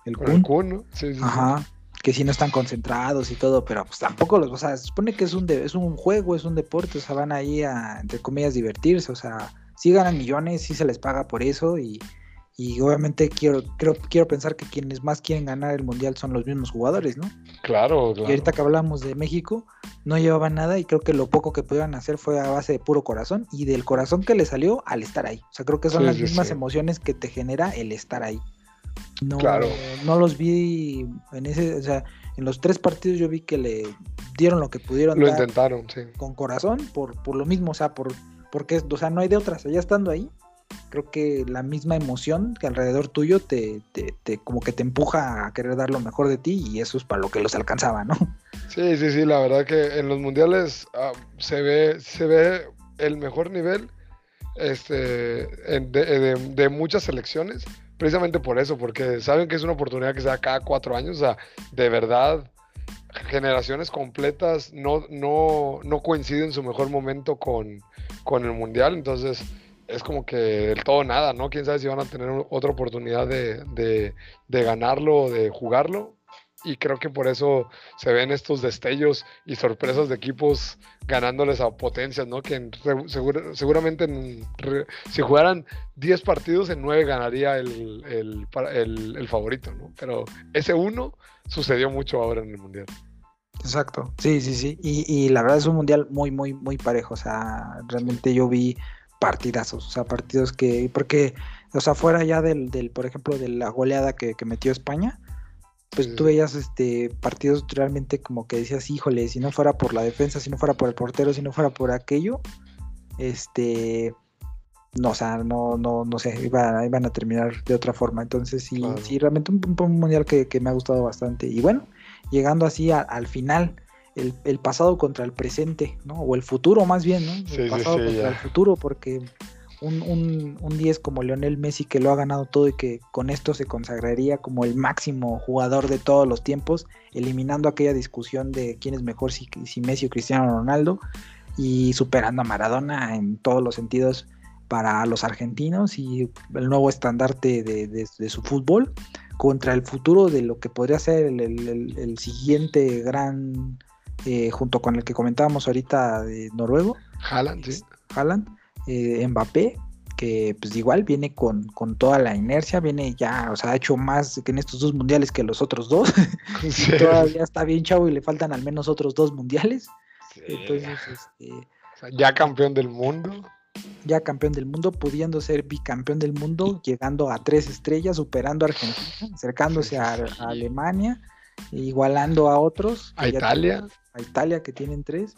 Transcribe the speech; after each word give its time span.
el 0.06 0.16
Kun. 0.42 0.68
¿no? 0.68 0.84
Sí, 0.94 1.12
sí, 1.12 1.20
Ajá. 1.22 1.62
Que 2.02 2.14
sí 2.14 2.24
no 2.24 2.30
están 2.30 2.50
concentrados 2.50 3.30
y 3.30 3.34
todo, 3.34 3.66
pero 3.66 3.84
pues 3.84 3.98
tampoco 3.98 4.38
los, 4.38 4.50
o 4.50 4.56
sea, 4.56 4.76
se 4.78 4.86
supone 4.86 5.14
que 5.14 5.24
es 5.24 5.34
un, 5.34 5.48
es 5.50 5.74
un 5.74 5.94
juego, 5.96 6.34
es 6.34 6.44
un 6.44 6.54
deporte, 6.54 6.96
o 6.96 7.00
sea, 7.02 7.14
van 7.14 7.32
ahí 7.32 7.64
a, 7.64 8.00
entre 8.00 8.18
comillas, 8.18 8.54
divertirse, 8.54 9.12
o 9.12 9.16
sea, 9.16 9.52
sí 9.76 9.92
ganan 9.92 10.16
millones, 10.16 10.62
sí 10.62 10.74
se 10.74 10.86
les 10.86 10.98
paga 10.98 11.28
por 11.28 11.42
eso 11.42 11.76
y, 11.76 12.00
y 12.60 12.80
obviamente 12.80 13.28
quiero, 13.28 13.62
quiero, 13.76 13.94
quiero 14.10 14.26
pensar 14.26 14.56
que 14.56 14.66
quienes 14.66 15.04
más 15.04 15.20
quieren 15.20 15.44
ganar 15.44 15.76
el 15.76 15.84
mundial 15.84 16.16
son 16.16 16.32
los 16.32 16.44
mismos 16.44 16.72
jugadores, 16.72 17.16
¿no? 17.16 17.30
Claro, 17.62 18.12
claro. 18.14 18.28
Y 18.28 18.32
ahorita 18.32 18.50
que 18.50 18.60
hablamos 18.60 19.00
de 19.00 19.14
México, 19.14 19.64
no 20.04 20.18
llevaban 20.18 20.56
nada 20.56 20.76
y 20.76 20.84
creo 20.84 20.98
que 20.98 21.14
lo 21.14 21.28
poco 21.28 21.52
que 21.52 21.62
pudieron 21.62 21.94
hacer 21.94 22.18
fue 22.18 22.40
a 22.40 22.50
base 22.50 22.72
de 22.72 22.78
puro 22.80 23.04
corazón 23.04 23.46
y 23.52 23.64
del 23.64 23.84
corazón 23.84 24.24
que 24.24 24.34
le 24.34 24.44
salió 24.44 24.82
al 24.86 25.04
estar 25.04 25.24
ahí. 25.24 25.38
O 25.38 25.52
sea, 25.52 25.64
creo 25.64 25.80
que 25.80 25.88
son 25.88 26.04
las 26.04 26.18
mismas 26.18 26.50
emociones 26.50 26.98
que 26.98 27.14
te 27.14 27.28
genera 27.28 27.70
el 27.70 27.92
estar 27.92 28.24
ahí. 28.24 28.40
No, 29.22 29.38
claro. 29.38 29.68
no 30.04 30.18
los 30.18 30.36
vi 30.36 31.06
en 31.30 31.46
ese, 31.46 31.76
o 31.76 31.82
sea, 31.82 32.02
en 32.36 32.44
los 32.44 32.60
tres 32.60 32.80
partidos 32.80 33.20
yo 33.20 33.28
vi 33.28 33.40
que 33.40 33.56
le 33.56 33.84
dieron 34.36 34.58
lo 34.58 34.68
que 34.68 34.80
pudieron. 34.80 35.20
Lo 35.20 35.28
intentaron, 35.28 35.88
sí. 35.88 36.00
Con 36.16 36.34
corazón, 36.34 36.78
por, 36.92 37.22
por 37.22 37.36
lo 37.36 37.46
mismo, 37.46 37.70
o 37.70 37.74
sea, 37.74 37.94
por, 37.94 38.12
porque, 38.50 38.82
o 38.90 38.96
sea, 38.96 39.10
no 39.10 39.20
hay 39.20 39.28
de 39.28 39.36
otras, 39.36 39.62
ya 39.62 39.78
estando 39.78 40.10
ahí, 40.10 40.28
creo 40.90 41.10
que 41.10 41.44
la 41.46 41.62
misma 41.62 41.96
emoción 41.96 42.54
que 42.58 42.66
alrededor 42.66 43.08
tuyo 43.08 43.40
te, 43.40 43.80
te, 43.92 44.38
como 44.38 44.60
que 44.60 44.72
te 44.72 44.82
empuja 44.82 45.46
a 45.46 45.52
querer 45.52 45.76
dar 45.76 45.90
lo 45.90 46.00
mejor 46.00 46.28
de 46.28 46.38
ti 46.38 46.64
y 46.70 46.80
eso 46.80 46.96
es 46.96 47.04
para 47.04 47.20
lo 47.20 47.30
que 47.30 47.40
los 47.40 47.54
alcanzaba, 47.54 48.04
¿no? 48.04 48.14
Sí, 48.68 48.96
sí, 48.96 49.10
sí, 49.10 49.24
la 49.24 49.40
verdad 49.40 49.64
que 49.64 49.98
en 49.98 50.08
los 50.08 50.18
mundiales 50.18 50.86
ah, 50.94 51.12
se 51.38 51.62
ve, 51.62 52.00
se 52.00 52.26
ve 52.26 52.66
el 52.98 53.16
mejor 53.16 53.50
nivel 53.50 53.90
este, 54.56 54.94
de, 54.94 56.34
de, 56.34 56.68
muchas 56.68 57.04
selecciones, 57.04 57.64
precisamente 57.96 58.40
por 58.40 58.58
eso, 58.58 58.76
porque 58.76 59.20
saben 59.20 59.48
que 59.48 59.56
es 59.56 59.62
una 59.62 59.72
oportunidad 59.72 60.14
que 60.14 60.20
se 60.20 60.28
da 60.28 60.38
cada 60.38 60.60
cuatro 60.60 60.96
años, 60.96 61.16
o 61.16 61.20
sea, 61.20 61.38
de 61.72 61.88
verdad, 61.88 62.50
generaciones 63.28 63.90
completas 63.90 64.72
no, 64.72 65.06
no, 65.10 65.80
no 65.84 66.02
coinciden 66.02 66.52
su 66.52 66.62
mejor 66.62 66.90
momento 66.90 67.36
con, 67.36 67.80
con 68.24 68.44
el 68.44 68.52
mundial, 68.52 68.94
entonces 68.94 69.44
es 69.88 70.02
como 70.02 70.24
que 70.24 70.36
del 70.36 70.84
todo 70.84 71.02
nada, 71.02 71.32
¿no? 71.32 71.48
Quién 71.48 71.64
sabe 71.64 71.78
si 71.78 71.88
van 71.88 71.98
a 71.98 72.04
tener 72.04 72.28
otra 72.50 72.70
oportunidad 72.70 73.26
de, 73.26 73.64
de, 74.46 74.62
ganarlo 74.62 75.22
o 75.22 75.30
de 75.30 75.48
jugarlo. 75.48 76.14
Y 76.64 76.76
creo 76.76 76.98
que 76.98 77.08
por 77.08 77.28
eso 77.28 77.70
se 77.98 78.12
ven 78.12 78.32
estos 78.32 78.60
destellos 78.60 79.24
y 79.46 79.54
sorpresas 79.54 80.08
de 80.08 80.16
equipos 80.16 80.76
ganándoles 81.06 81.60
a 81.60 81.70
potencias, 81.70 82.26
¿no? 82.26 82.42
Que 82.42 82.68
seguramente 83.54 84.08
si 85.08 85.22
jugaran 85.22 85.64
10 85.94 86.20
partidos, 86.22 86.68
en 86.68 86.82
9 86.82 87.04
ganaría 87.04 87.56
el, 87.58 88.04
el, 88.06 88.46
el, 88.72 89.16
el, 89.16 89.28
favorito, 89.28 89.72
¿no? 89.72 89.92
Pero 89.98 90.24
ese 90.52 90.74
uno 90.74 91.16
sucedió 91.46 91.90
mucho 91.90 92.20
ahora 92.20 92.42
en 92.42 92.50
el 92.50 92.58
Mundial. 92.58 92.86
Exacto, 93.60 94.12
sí, 94.18 94.40
sí, 94.40 94.54
sí. 94.54 94.78
Y, 94.82 95.04
y 95.06 95.28
la 95.28 95.42
verdad 95.42 95.58
es 95.58 95.66
un 95.66 95.76
Mundial 95.76 96.08
muy, 96.10 96.32
muy, 96.32 96.54
muy 96.54 96.76
parejo. 96.76 97.14
O 97.14 97.16
sea, 97.16 97.78
realmente 97.88 98.34
yo 98.34 98.48
vi 98.48 98.76
partidazos, 99.18 99.86
o 99.86 99.90
sea, 99.90 100.04
partidos 100.04 100.52
que, 100.52 100.90
porque, 100.92 101.34
o 101.72 101.80
sea, 101.80 101.94
fuera 101.94 102.24
ya 102.24 102.42
del, 102.42 102.70
del 102.70 102.90
por 102.90 103.06
ejemplo, 103.06 103.36
de 103.36 103.48
la 103.48 103.68
goleada 103.68 104.14
que, 104.14 104.34
metió 104.44 104.72
España, 104.72 105.20
pues 105.90 106.14
tú 106.14 106.24
veías 106.24 106.54
este 106.54 107.10
partidos 107.20 107.64
realmente 107.68 108.20
como 108.20 108.46
que 108.46 108.56
decías, 108.56 108.90
híjole, 108.90 109.26
si 109.28 109.40
no 109.40 109.50
fuera 109.50 109.72
por 109.72 109.94
la 109.94 110.02
defensa, 110.02 110.38
si 110.38 110.50
no 110.50 110.58
fuera 110.58 110.74
por 110.74 110.88
el 110.88 110.94
portero, 110.94 111.32
si 111.32 111.40
no 111.40 111.50
fuera 111.50 111.70
por 111.70 111.90
aquello, 111.90 112.40
este, 113.16 114.14
no, 114.94 115.10
o 115.10 115.14
sea, 115.14 115.38
no, 115.38 115.76
no, 115.76 116.04
no 116.04 116.18
sé, 116.18 116.38
iban, 116.42 116.84
iban 116.84 117.06
a 117.06 117.10
terminar 117.10 117.64
de 117.64 117.74
otra 117.74 117.92
forma. 117.92 118.22
Entonces, 118.22 118.64
sí, 118.64 118.82
sí, 119.02 119.18
realmente 119.18 119.50
un, 119.50 119.98
mundial 119.98 120.24
que, 120.24 120.46
me 120.60 120.70
ha 120.70 120.74
gustado 120.74 121.02
bastante. 121.02 121.46
Y 121.46 121.60
bueno, 121.60 121.86
llegando 122.30 122.66
así 122.66 122.90
al 122.90 123.26
final, 123.26 123.76
el, 124.44 124.58
pasado 124.58 124.98
contra 124.98 125.24
el 125.24 125.32
presente, 125.32 125.98
¿no? 126.04 126.14
O 126.14 126.34
el 126.34 126.42
futuro 126.42 126.84
más 126.84 127.04
bien, 127.04 127.26
¿no? 127.26 127.32
El 127.32 127.70
pasado 127.70 127.96
contra 127.96 128.28
el 128.28 128.34
futuro, 128.34 128.76
porque 128.76 129.20
un, 129.80 130.02
un, 130.02 130.58
un 130.60 130.78
10 130.78 130.98
como 130.98 131.22
Leonel 131.22 131.56
Messi 131.56 131.84
que 131.84 132.00
lo 132.00 132.10
ha 132.10 132.16
ganado 132.16 132.46
todo 132.46 132.68
y 132.68 132.72
que 132.72 133.00
con 133.12 133.30
esto 133.30 133.54
se 133.54 133.64
consagraría 133.64 134.38
como 134.38 134.64
el 134.64 134.74
máximo 134.74 135.38
jugador 135.38 135.88
de 135.88 135.98
todos 135.98 136.26
los 136.26 136.42
tiempos, 136.42 136.86
eliminando 137.12 137.68
aquella 137.68 137.92
discusión 137.92 138.52
de 138.52 138.76
quién 138.80 138.94
es 138.94 139.02
mejor, 139.02 139.32
si, 139.32 139.48
si 139.64 139.80
Messi 139.80 140.06
o 140.06 140.10
Cristiano 140.10 140.50
Ronaldo, 140.50 140.98
y 141.56 141.92
superando 141.92 142.42
a 142.42 142.44
Maradona 142.44 143.16
en 143.16 143.36
todos 143.36 143.62
los 143.62 143.74
sentidos 143.74 144.26
para 144.68 145.04
los 145.06 145.24
argentinos 145.24 145.98
y 145.98 146.30
el 146.54 146.68
nuevo 146.68 146.88
estandarte 146.88 147.62
de, 147.62 148.28
su 148.28 148.42
fútbol 148.42 148.92
contra 149.38 149.72
el 149.72 149.82
futuro 149.82 150.28
de 150.28 150.42
lo 150.42 150.58
que 150.58 150.68
podría 150.68 150.98
ser 150.98 151.26
el 151.26 152.18
siguiente 152.18 153.00
gran 153.00 153.78
eh, 154.26 154.50
junto 154.50 154.80
con 154.80 154.96
el 154.96 155.04
que 155.04 155.14
comentábamos 155.14 155.66
ahorita 155.66 156.22
de 156.22 156.50
noruego. 156.54 156.96
Haaland, 157.30 157.64
sí. 157.64 157.82
Haaland, 158.14 158.48
eh, 158.86 159.26
Mbappé, 159.26 159.76
que 160.16 160.56
pues 160.60 160.74
igual 160.74 161.04
viene 161.04 161.34
con, 161.34 161.68
con, 161.68 161.96
toda 161.96 162.18
la 162.18 162.34
inercia, 162.34 162.80
viene 162.80 163.14
ya, 163.14 163.50
o 163.52 163.56
sea, 163.56 163.70
ha 163.70 163.76
hecho 163.76 163.96
más 163.96 164.40
que 164.44 164.50
en 164.50 164.58
estos 164.58 164.80
dos 164.80 164.92
mundiales 164.92 165.30
que 165.30 165.44
los 165.44 165.62
otros 165.62 165.88
dos. 165.88 166.12
todavía 166.98 167.44
está 167.44 167.64
bien 167.64 167.84
chavo 167.84 168.08
y 168.08 168.12
le 168.12 168.20
faltan 168.20 168.52
al 168.52 168.62
menos 168.62 168.88
otros 168.88 169.14
dos 169.14 169.32
mundiales. 169.32 169.88
Entonces, 170.46 170.98
este, 171.38 171.68
ya 172.12 172.34
campeón 172.34 172.74
del 172.74 172.88
mundo. 172.88 173.42
Ya 174.04 174.20
campeón 174.20 174.52
del 174.52 174.66
mundo, 174.66 174.90
pudiendo 174.90 175.40
ser 175.40 175.62
bicampeón 175.62 176.18
del 176.18 176.32
mundo, 176.32 176.80
llegando 176.82 177.30
a 177.30 177.38
tres 177.38 177.68
estrellas, 177.68 178.16
superando 178.16 178.66
a 178.66 178.70
Argentina, 178.70 179.32
acercándose 179.32 179.98
a, 179.98 180.14
Alemania, 180.40 181.20
igualando 181.70 182.48
a 182.48 182.58
otros. 182.58 183.12
A 183.16 183.28
Italia. 183.28 183.86
Italia, 184.20 184.62
que 184.62 184.72
tienen 184.72 185.04
tres. 185.04 185.34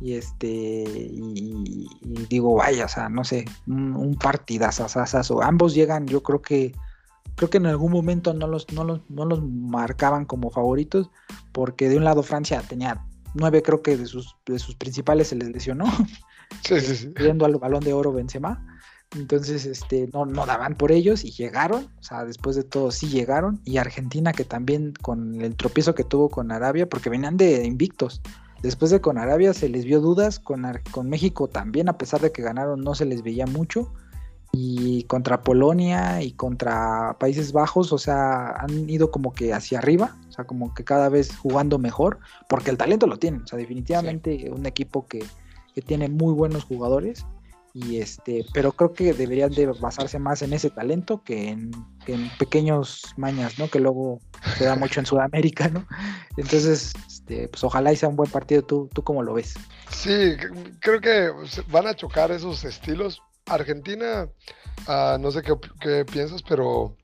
Y 0.00 0.14
este, 0.14 0.46
y, 0.46 1.88
digo, 2.28 2.54
vaya, 2.56 2.86
o 2.86 2.88
sea, 2.88 3.08
no 3.08 3.24
sé, 3.24 3.44
un, 3.66 3.94
un 3.94 4.16
partidazo. 4.16 4.86
Ambos 5.42 5.74
llegan, 5.74 6.06
yo 6.06 6.22
creo 6.22 6.42
que, 6.42 6.74
creo 7.36 7.48
que 7.48 7.58
en 7.58 7.66
algún 7.66 7.92
momento 7.92 8.34
no 8.34 8.46
los, 8.46 8.70
no 8.72 8.84
los, 8.84 9.00
no 9.08 9.24
los 9.24 9.42
marcaban 9.42 10.24
como 10.24 10.50
favoritos, 10.50 11.10
porque 11.52 11.88
de 11.88 11.96
un 11.96 12.04
lado 12.04 12.22
Francia 12.22 12.62
tenía 12.68 13.04
nueve, 13.34 13.62
creo 13.62 13.82
que 13.82 13.96
de 13.96 14.06
sus, 14.06 14.36
de 14.46 14.58
sus 14.58 14.74
principales 14.74 15.28
se 15.28 15.36
les 15.36 15.48
lesionó. 15.48 15.86
Sí, 16.62 16.80
sí, 16.80 16.96
sí. 16.96 17.14
Viendo 17.16 17.46
al 17.46 17.56
balón 17.56 17.82
de 17.82 17.92
oro 17.92 18.12
Benzema. 18.12 18.73
Entonces, 19.14 19.64
este, 19.64 20.08
no, 20.12 20.26
no 20.26 20.44
daban 20.46 20.74
por 20.74 20.90
ellos 20.90 21.24
y 21.24 21.30
llegaron, 21.30 21.84
o 22.00 22.02
sea, 22.02 22.24
después 22.24 22.56
de 22.56 22.64
todo 22.64 22.90
sí 22.90 23.08
llegaron. 23.08 23.60
Y 23.64 23.76
Argentina, 23.78 24.32
que 24.32 24.44
también 24.44 24.92
con 25.00 25.40
el 25.40 25.56
tropiezo 25.56 25.94
que 25.94 26.04
tuvo 26.04 26.28
con 26.28 26.50
Arabia, 26.50 26.88
porque 26.88 27.10
venían 27.10 27.36
de 27.36 27.64
invictos. 27.64 28.20
Después 28.62 28.90
de 28.90 29.00
con 29.00 29.18
Arabia 29.18 29.52
se 29.52 29.68
les 29.68 29.84
vio 29.84 30.00
dudas, 30.00 30.38
con, 30.38 30.64
con 30.90 31.08
México 31.08 31.48
también, 31.48 31.88
a 31.88 31.98
pesar 31.98 32.20
de 32.20 32.32
que 32.32 32.42
ganaron, 32.42 32.80
no 32.80 32.94
se 32.94 33.04
les 33.04 33.22
veía 33.22 33.46
mucho. 33.46 33.92
Y 34.52 35.02
contra 35.04 35.42
Polonia 35.42 36.22
y 36.22 36.32
contra 36.32 37.16
Países 37.18 37.52
Bajos, 37.52 37.92
o 37.92 37.98
sea, 37.98 38.52
han 38.52 38.88
ido 38.88 39.10
como 39.10 39.32
que 39.32 39.52
hacia 39.52 39.78
arriba, 39.78 40.16
o 40.28 40.32
sea, 40.32 40.44
como 40.44 40.72
que 40.74 40.84
cada 40.84 41.08
vez 41.08 41.36
jugando 41.36 41.78
mejor, 41.78 42.20
porque 42.48 42.70
el 42.70 42.78
talento 42.78 43.08
lo 43.08 43.18
tienen, 43.18 43.42
o 43.42 43.46
sea, 43.48 43.58
definitivamente 43.58 44.50
un 44.52 44.64
equipo 44.64 45.08
que, 45.08 45.24
que 45.74 45.82
tiene 45.82 46.08
muy 46.08 46.32
buenos 46.34 46.62
jugadores 46.62 47.26
y 47.74 47.98
este 47.98 48.46
pero 48.54 48.70
creo 48.70 48.92
que 48.92 49.12
deberían 49.12 49.50
de 49.50 49.66
basarse 49.66 50.20
más 50.20 50.42
en 50.42 50.52
ese 50.52 50.70
talento 50.70 51.24
que 51.24 51.48
en, 51.48 51.72
pequeños 52.38 53.02
mañas 53.16 53.58
no 53.58 53.68
que 53.68 53.80
luego 53.80 54.20
se 54.56 54.64
da 54.64 54.76
mucho 54.76 55.00
en 55.00 55.06
Sudamérica 55.06 55.68
no 55.68 55.84
entonces 56.36 56.94
este, 57.08 57.48
pues 57.48 57.64
ojalá 57.64 57.92
y 57.92 57.96
sea 57.96 58.08
un 58.08 58.16
buen 58.16 58.30
partido. 58.30 58.62
Tú 58.62 58.88
tú 58.94 59.02
cómo 59.02 59.24
lo 59.24 59.34
ves 59.34 59.54
sí 59.90 60.36
creo 60.80 61.00
que 61.00 61.30
van 61.68 61.86
a 61.88 61.94
chocar 61.94 62.30
esos 62.30 62.64
estilos. 62.64 63.20
Argentina 63.46 64.28
ah, 64.86 65.18
no 65.20 65.32
sé 65.32 65.42
qué, 65.42 65.54
qué 65.80 66.04
piensas 66.04 66.42
pero 66.42 66.96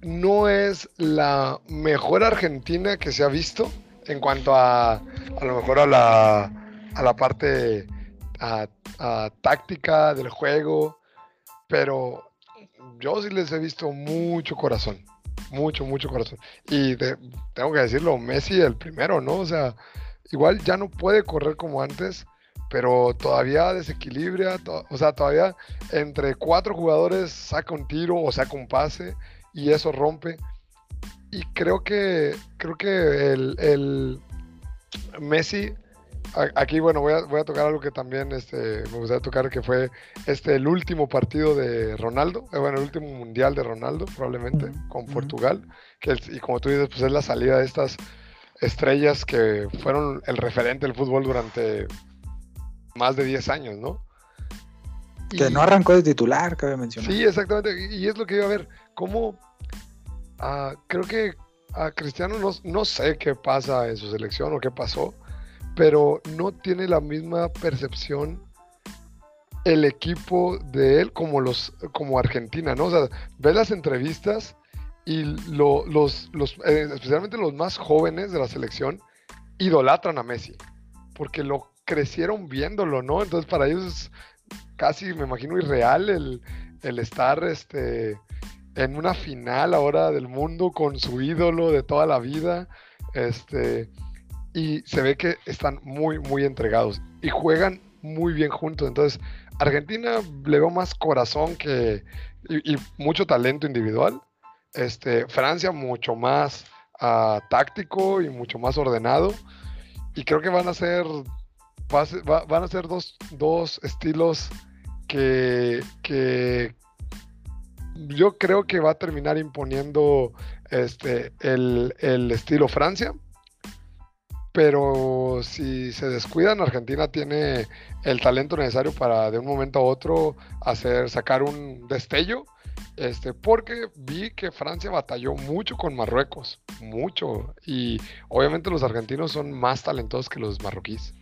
no 0.00 0.48
es 0.48 0.88
la 0.96 1.60
mejor 1.68 2.24
Argentina 2.24 2.96
que 2.96 3.12
se 3.12 3.24
ha 3.24 3.28
visto 3.28 3.70
en 4.06 4.20
cuanto 4.20 4.54
a 4.54 4.94
a 4.94 5.44
lo 5.44 5.56
mejor 5.56 5.80
a 5.80 5.86
la 5.86 6.44
a 6.94 7.02
la 7.02 7.14
parte 7.14 7.86
a, 8.40 8.68
táctica 9.40 10.14
del 10.14 10.28
juego, 10.28 10.98
pero 11.68 12.30
yo 13.00 13.22
sí 13.22 13.30
les 13.30 13.52
he 13.52 13.58
visto 13.58 13.92
mucho 13.92 14.56
corazón, 14.56 15.04
mucho, 15.50 15.84
mucho 15.84 16.08
corazón. 16.08 16.38
Y 16.68 16.96
tengo 16.96 17.72
que 17.72 17.80
decirlo, 17.80 18.18
Messi 18.18 18.60
el 18.60 18.76
primero, 18.76 19.20
¿no? 19.20 19.34
O 19.34 19.46
sea, 19.46 19.74
igual 20.30 20.58
ya 20.64 20.76
no 20.76 20.88
puede 20.88 21.22
correr 21.22 21.56
como 21.56 21.82
antes, 21.82 22.26
pero 22.70 23.14
todavía 23.14 23.72
desequilibra, 23.72 24.56
o 24.90 24.96
sea, 24.98 25.12
todavía 25.12 25.56
entre 25.92 26.34
cuatro 26.34 26.74
jugadores 26.74 27.30
saca 27.30 27.74
un 27.74 27.86
tiro 27.88 28.20
o 28.20 28.30
saca 28.32 28.56
un 28.56 28.68
pase 28.68 29.14
y 29.54 29.70
eso 29.70 29.92
rompe. 29.92 30.36
Y 31.30 31.42
creo 31.52 31.82
que, 31.82 32.34
creo 32.56 32.76
que 32.76 33.32
el, 33.32 33.56
el 33.58 34.20
Messi 35.20 35.74
Aquí, 36.54 36.78
bueno, 36.78 37.00
voy 37.00 37.14
a, 37.14 37.22
voy 37.22 37.40
a, 37.40 37.44
tocar 37.44 37.66
algo 37.66 37.80
que 37.80 37.90
también 37.90 38.32
este, 38.32 38.84
me 38.90 38.98
gustaría 38.98 39.20
tocar, 39.20 39.50
que 39.50 39.62
fue 39.62 39.90
este, 40.26 40.56
el 40.56 40.68
último 40.68 41.08
partido 41.08 41.54
de 41.54 41.96
Ronaldo, 41.96 42.44
eh, 42.52 42.58
bueno, 42.58 42.78
el 42.78 42.84
último 42.84 43.08
mundial 43.08 43.54
de 43.54 43.62
Ronaldo, 43.62 44.04
probablemente, 44.04 44.70
con 44.88 45.06
Portugal, 45.06 45.66
que 46.00 46.16
y 46.30 46.38
como 46.38 46.60
tú 46.60 46.68
dices, 46.68 46.88
pues 46.88 47.02
es 47.02 47.12
la 47.12 47.22
salida 47.22 47.58
de 47.58 47.64
estas 47.64 47.96
estrellas 48.60 49.24
que 49.24 49.68
fueron 49.82 50.22
el 50.26 50.36
referente 50.36 50.86
del 50.86 50.94
fútbol 50.94 51.24
durante 51.24 51.86
más 52.94 53.16
de 53.16 53.24
10 53.24 53.48
años, 53.48 53.76
¿no? 53.76 54.04
Que 55.30 55.50
no 55.50 55.60
arrancó 55.60 55.94
de 55.94 56.02
titular, 56.02 56.56
cabe 56.56 56.76
mencionar. 56.76 57.10
Sí, 57.10 57.22
exactamente, 57.22 57.94
y 57.94 58.06
es 58.06 58.16
lo 58.16 58.26
que 58.26 58.36
iba 58.36 58.44
a 58.44 58.48
ver, 58.48 58.68
cómo 58.94 59.38
ah, 60.38 60.74
creo 60.86 61.04
que 61.04 61.34
a 61.74 61.90
Cristiano 61.90 62.38
no, 62.38 62.50
no 62.64 62.84
sé 62.84 63.18
qué 63.18 63.34
pasa 63.34 63.88
en 63.88 63.96
su 63.96 64.10
selección 64.10 64.54
o 64.54 64.60
qué 64.60 64.70
pasó, 64.70 65.14
pero 65.78 66.20
no 66.36 66.50
tiene 66.50 66.88
la 66.88 67.00
misma 67.00 67.52
percepción 67.52 68.42
el 69.64 69.84
equipo 69.84 70.58
de 70.58 71.00
él 71.00 71.12
como 71.12 71.40
los 71.40 71.72
como 71.92 72.18
Argentina, 72.18 72.74
¿no? 72.74 72.86
O 72.86 72.90
sea, 72.90 73.08
ves 73.38 73.54
las 73.54 73.70
entrevistas 73.70 74.56
y 75.04 75.22
los, 75.52 75.86
los 76.32 76.56
eh, 76.66 76.88
especialmente 76.92 77.38
los 77.38 77.54
más 77.54 77.78
jóvenes 77.78 78.32
de 78.32 78.40
la 78.40 78.48
selección 78.48 79.00
idolatran 79.58 80.18
a 80.18 80.24
Messi, 80.24 80.56
porque 81.14 81.44
lo 81.44 81.70
crecieron 81.84 82.48
viéndolo, 82.48 83.00
¿no? 83.00 83.22
Entonces 83.22 83.48
para 83.48 83.68
ellos 83.68 83.84
es 83.84 84.10
casi, 84.74 85.14
me 85.14 85.26
imagino, 85.26 85.56
irreal 85.58 86.10
el, 86.10 86.42
el 86.82 86.98
estar 86.98 87.44
este, 87.44 88.18
en 88.74 88.96
una 88.96 89.14
final 89.14 89.74
ahora 89.74 90.10
del 90.10 90.26
mundo 90.26 90.72
con 90.72 90.98
su 90.98 91.20
ídolo 91.20 91.70
de 91.70 91.84
toda 91.84 92.04
la 92.04 92.18
vida. 92.18 92.68
Este, 93.14 93.88
y 94.58 94.82
se 94.84 95.02
ve 95.02 95.16
que 95.16 95.36
están 95.46 95.78
muy, 95.84 96.18
muy 96.18 96.44
entregados 96.44 97.00
y 97.22 97.28
juegan 97.28 97.80
muy 98.02 98.32
bien 98.32 98.50
juntos. 98.50 98.88
Entonces, 98.88 99.20
Argentina 99.60 100.16
le 100.44 100.58
veo 100.58 100.70
más 100.70 100.94
corazón 100.94 101.54
que 101.56 102.02
y, 102.48 102.76
mucho 102.96 103.24
talento 103.24 103.68
individual. 103.68 104.20
Este, 104.74 105.28
Francia 105.28 105.70
mucho 105.70 106.16
más 106.16 106.66
ah, 107.00 107.40
táctico 107.50 108.20
y 108.20 108.30
mucho 108.30 108.58
más 108.58 108.76
ordenado. 108.76 109.32
Y 110.16 110.24
creo 110.24 110.40
que 110.40 110.48
van 110.48 110.66
a 110.66 110.74
ser, 110.74 111.06
van 111.88 112.62
a 112.64 112.68
ser 112.68 112.88
dos, 112.88 113.16
dos 113.30 113.78
estilos 113.84 114.50
que, 115.06 115.80
que, 116.02 116.74
yo 118.08 118.36
creo 118.36 118.64
que 118.64 118.80
va 118.80 118.92
a 118.92 118.98
terminar 118.98 119.38
imponiendo 119.38 120.32
este, 120.70 121.32
el, 121.40 121.94
el 122.00 122.30
estilo 122.32 122.66
Francia 122.66 123.14
pero 124.52 125.40
si 125.42 125.92
se 125.92 126.08
descuidan, 126.08 126.60
Argentina 126.60 127.08
tiene 127.08 127.66
el 128.04 128.20
talento 128.20 128.56
necesario 128.56 128.92
para 128.92 129.30
de 129.30 129.38
un 129.38 129.46
momento 129.46 129.78
a 129.78 129.82
otro 129.82 130.36
hacer, 130.62 131.10
sacar 131.10 131.42
un 131.42 131.86
destello, 131.88 132.44
este, 132.96 133.34
porque 133.34 133.88
vi 133.96 134.30
que 134.30 134.50
Francia 134.50 134.90
batalló 134.90 135.34
mucho 135.34 135.76
con 135.76 135.94
Marruecos, 135.94 136.60
mucho, 136.80 137.54
y 137.64 138.00
obviamente 138.28 138.70
los 138.70 138.82
argentinos 138.82 139.32
son 139.32 139.52
más 139.52 139.82
talentosos 139.82 140.28
que 140.28 140.40
los 140.40 140.62
marroquíes. 140.62 141.14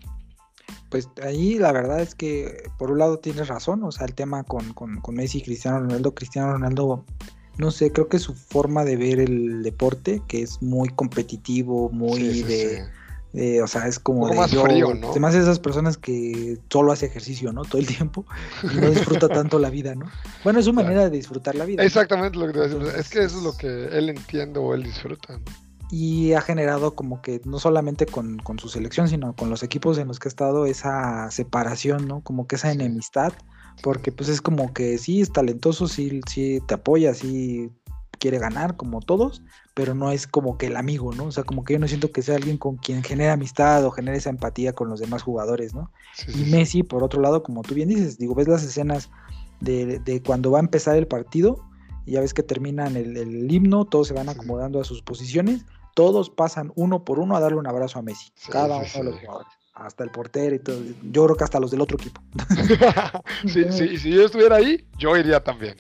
Pues 0.89 1.09
ahí 1.23 1.59
la 1.59 1.73
verdad 1.73 2.01
es 2.01 2.15
que 2.15 2.63
por 2.79 2.91
un 2.91 2.99
lado 2.99 3.19
tienes 3.19 3.49
razón, 3.49 3.83
o 3.83 3.93
sea, 3.93 4.07
el 4.07 4.15
tema 4.15 4.45
con, 4.45 4.73
con, 4.73 5.01
con 5.01 5.17
Messi 5.17 5.39
y 5.39 5.43
Cristiano 5.43 5.81
Ronaldo, 5.81 6.15
Cristiano 6.15 6.53
Ronaldo 6.53 7.05
no 7.59 7.71
sé, 7.71 7.91
creo 7.91 8.09
que 8.09 8.19
su 8.19 8.35
forma 8.35 8.85
de 8.85 8.97
ver 8.97 9.19
el 9.19 9.63
deporte, 9.63 10.23
que 10.29 10.43
es 10.43 10.61
muy 10.61 10.91
competitivo, 10.91 11.89
muy 11.91 12.43
de, 12.43 12.87
eh, 13.37 13.61
o 13.61 13.67
sea, 13.67 13.87
es 13.87 13.99
como. 13.99 14.33
más 14.33 14.51
frío, 14.51 14.95
¿no? 14.95 15.11
Además, 15.11 15.35
esas 15.35 15.59
personas 15.59 15.99
que 15.99 16.59
solo 16.71 16.91
hace 16.91 17.05
ejercicio, 17.05 17.53
¿no? 17.53 17.67
Todo 17.67 17.79
el 17.79 17.87
tiempo 17.87 18.25
y 18.63 18.77
no 18.77 18.89
disfruta 18.89 19.29
tanto 19.29 19.59
la 19.59 19.69
vida, 19.69 19.95
¿no? 19.95 20.07
Bueno, 20.43 20.59
es 20.59 20.65
su 20.65 20.73
manera 20.73 21.05
de 21.05 21.11
disfrutar 21.11 21.55
la 21.55 21.67
vida. 21.67 21.85
Exactamente 21.85 22.39
lo 22.39 22.47
que 22.47 22.53
te 22.55 22.59
voy 22.61 22.69
a 22.69 22.79
decir. 22.79 22.99
es 22.99 23.11
que 23.11 23.25
eso 23.25 23.37
es 23.37 23.45
lo 23.45 23.55
que 23.55 23.89
él 23.89 24.09
entiende 24.09 24.59
o 24.59 24.73
él 24.73 24.85
disfruta. 24.85 25.39
Y 25.91 26.33
ha 26.33 26.41
generado 26.41 26.95
como 26.95 27.21
que 27.21 27.43
no 27.45 27.59
solamente 27.59 28.07
con, 28.07 28.41
su 28.59 28.71
selección, 28.71 29.07
sino 29.07 29.37
con 29.37 29.51
los 29.51 29.63
equipos 29.63 29.99
en 29.99 30.09
los 30.09 30.19
que 30.19 30.29
ha 30.29 30.31
estado 30.31 30.65
esa 30.65 31.31
separación, 31.31 32.09
¿no? 32.09 32.23
Como 32.23 32.47
que 32.47 32.57
esa 32.57 32.73
enemistad, 32.73 33.35
porque 33.83 34.13
pues 34.13 34.31
es 34.31 34.41
como 34.41 34.73
que 34.73 34.97
sí 34.97 35.21
es 35.21 35.31
talentoso, 35.31 35.89
sí, 35.89 36.23
sí 36.27 36.61
te 36.67 36.75
apoya, 36.75 37.13
sí 37.13 37.71
quiere 38.19 38.39
ganar 38.39 38.77
como 38.77 39.01
todos, 39.01 39.43
pero 39.75 39.95
no 39.95 40.11
es 40.11 40.27
como 40.27 40.59
que 40.59 40.67
el 40.67 40.77
amigo, 40.77 41.13
¿no? 41.13 41.25
O 41.25 41.33
sea, 41.33 41.45
como 41.45 41.65
que 41.65 41.75
yo 41.75 41.79
no 41.79 41.89
siento 41.89 42.11
que 42.11 42.23
sea 42.23 42.37
alguien 42.37 42.59
con 42.59 42.77
quien 42.77 43.03
genera 43.03 43.35
amistad 43.35 43.85
o 43.85 43.91
genere 43.91 44.19
esa 44.19 44.31
empatía 44.31 44.73
con 44.73 44.89
los 44.89 45.01
demás 45.01 45.23
jugadores, 45.23 45.75
¿no? 45.75 45.91
y 46.29 46.45
Messi, 46.51 46.83
por 46.83 47.03
otro 47.03 47.21
lado, 47.21 47.43
como 47.43 47.63
tú 47.63 47.75
bien 47.75 47.89
dices, 47.89 48.19
digo, 48.19 48.35
ves 48.35 48.49
las 48.49 48.63
escenas 48.63 49.11
de, 49.61 49.99
de 50.01 50.23
cuando 50.23 50.51
va 50.51 50.59
a 50.59 50.63
empezar 50.63 50.97
el 50.97 51.07
partido, 51.07 51.65
y 52.05 52.13
ya 52.13 52.21
ves 52.21 52.35
que 52.35 52.43
terminan 52.43 52.97
el, 52.97 53.17
el 53.17 53.51
himno, 53.51 53.85
todos 53.85 54.09
se 54.09 54.15
van 54.15 54.29
acomodando 54.29 54.81
a 54.81 54.85
sus 54.85 55.03
posiciones, 55.03 55.67
todos 55.95 56.31
pasan 56.31 56.73
uno 56.77 57.05
por 57.05 57.19
uno 57.19 57.37
a 57.37 57.41
darle 57.41 57.59
un 57.59 57.67
abrazo 57.67 57.99
a 57.99 58.03
Messi, 58.03 58.33
cada 58.51 58.77
uno 58.77 58.87
de 58.87 59.03
los 59.03 59.21
jugadores 59.21 59.57
hasta 59.77 60.05
el 60.05 60.11
portero 60.11 60.57
y 60.57 60.59
todo. 60.59 60.81
Yo 61.11 61.25
creo 61.25 61.37
que 61.37 61.45
hasta 61.45 61.61
los 61.61 61.71
del 61.71 61.83
otro 61.83 61.99
equipo. 61.99 62.21
sí, 63.47 63.65
sí, 63.71 63.99
si 63.99 64.11
yo 64.11 64.25
estuviera 64.25 64.57
ahí, 64.57 64.87
yo 64.99 65.17
iría 65.17 65.43
también. 65.43 65.77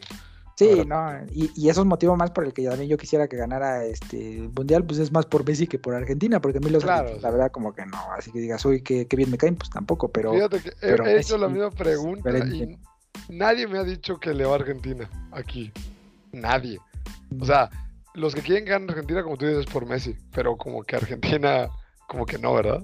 Sí, 0.57 0.85
no, 0.87 1.13
y, 1.31 1.51
y, 1.55 1.69
eso 1.69 1.83
es 1.83 1.87
motivo 1.87 2.17
más 2.17 2.31
por 2.31 2.47
el 2.47 2.55
que 2.55 2.65
también 2.67 2.89
yo 2.89 2.97
quisiera 2.97 3.29
que 3.29 3.37
ganara 3.37 3.85
este 3.85 4.49
mundial, 4.57 4.85
pues 4.85 4.99
es 4.99 5.13
más 5.13 5.27
por 5.27 5.47
Messi 5.47 5.67
que 5.67 5.79
por 5.79 5.95
Argentina, 5.95 6.41
porque 6.41 6.57
a 6.57 6.61
mí 6.63 6.71
los 6.71 6.83
claro, 6.83 7.11
la 7.21 7.31
verdad 7.31 7.51
como 7.51 7.75
que 7.75 7.85
no, 7.85 7.99
así 8.13 8.33
que 8.33 8.39
digas, 8.41 8.65
uy, 8.65 8.81
qué, 8.81 9.07
bien 9.15 9.31
me 9.31 9.37
caen, 9.37 9.57
pues 9.57 9.69
tampoco, 9.69 10.09
pero... 10.09 10.33
Fíjate 10.33 10.61
que 10.61 10.73
he, 10.81 11.21
hecho 11.21 11.37
la 11.37 11.49
misma 11.49 11.71
pregunta 11.71 12.31
y 12.39 12.79
nadie 13.29 13.67
me 13.67 13.79
ha 13.79 13.85
dicho 13.85 14.19
que 14.19 14.33
le 14.33 14.47
va 14.47 14.53
a 14.53 14.57
Argentina 14.57 15.11
aquí, 15.31 15.71
nadie. 16.33 16.81
O 17.39 17.45
sea, 17.45 17.69
los 18.15 18.35
que 18.35 18.41
quieren 18.41 18.65
ganar 18.65 18.91
Argentina, 18.93 19.23
como 19.23 19.37
tú 19.37 19.45
dices, 19.45 19.67
por 19.67 19.85
Messi, 19.85 20.17
pero 20.33 20.57
como 20.57 20.83
que 20.85 20.97
Argentina, 20.97 21.69
como 22.09 22.25
que 22.25 22.39
no, 22.39 22.55
¿verdad? 22.55 22.83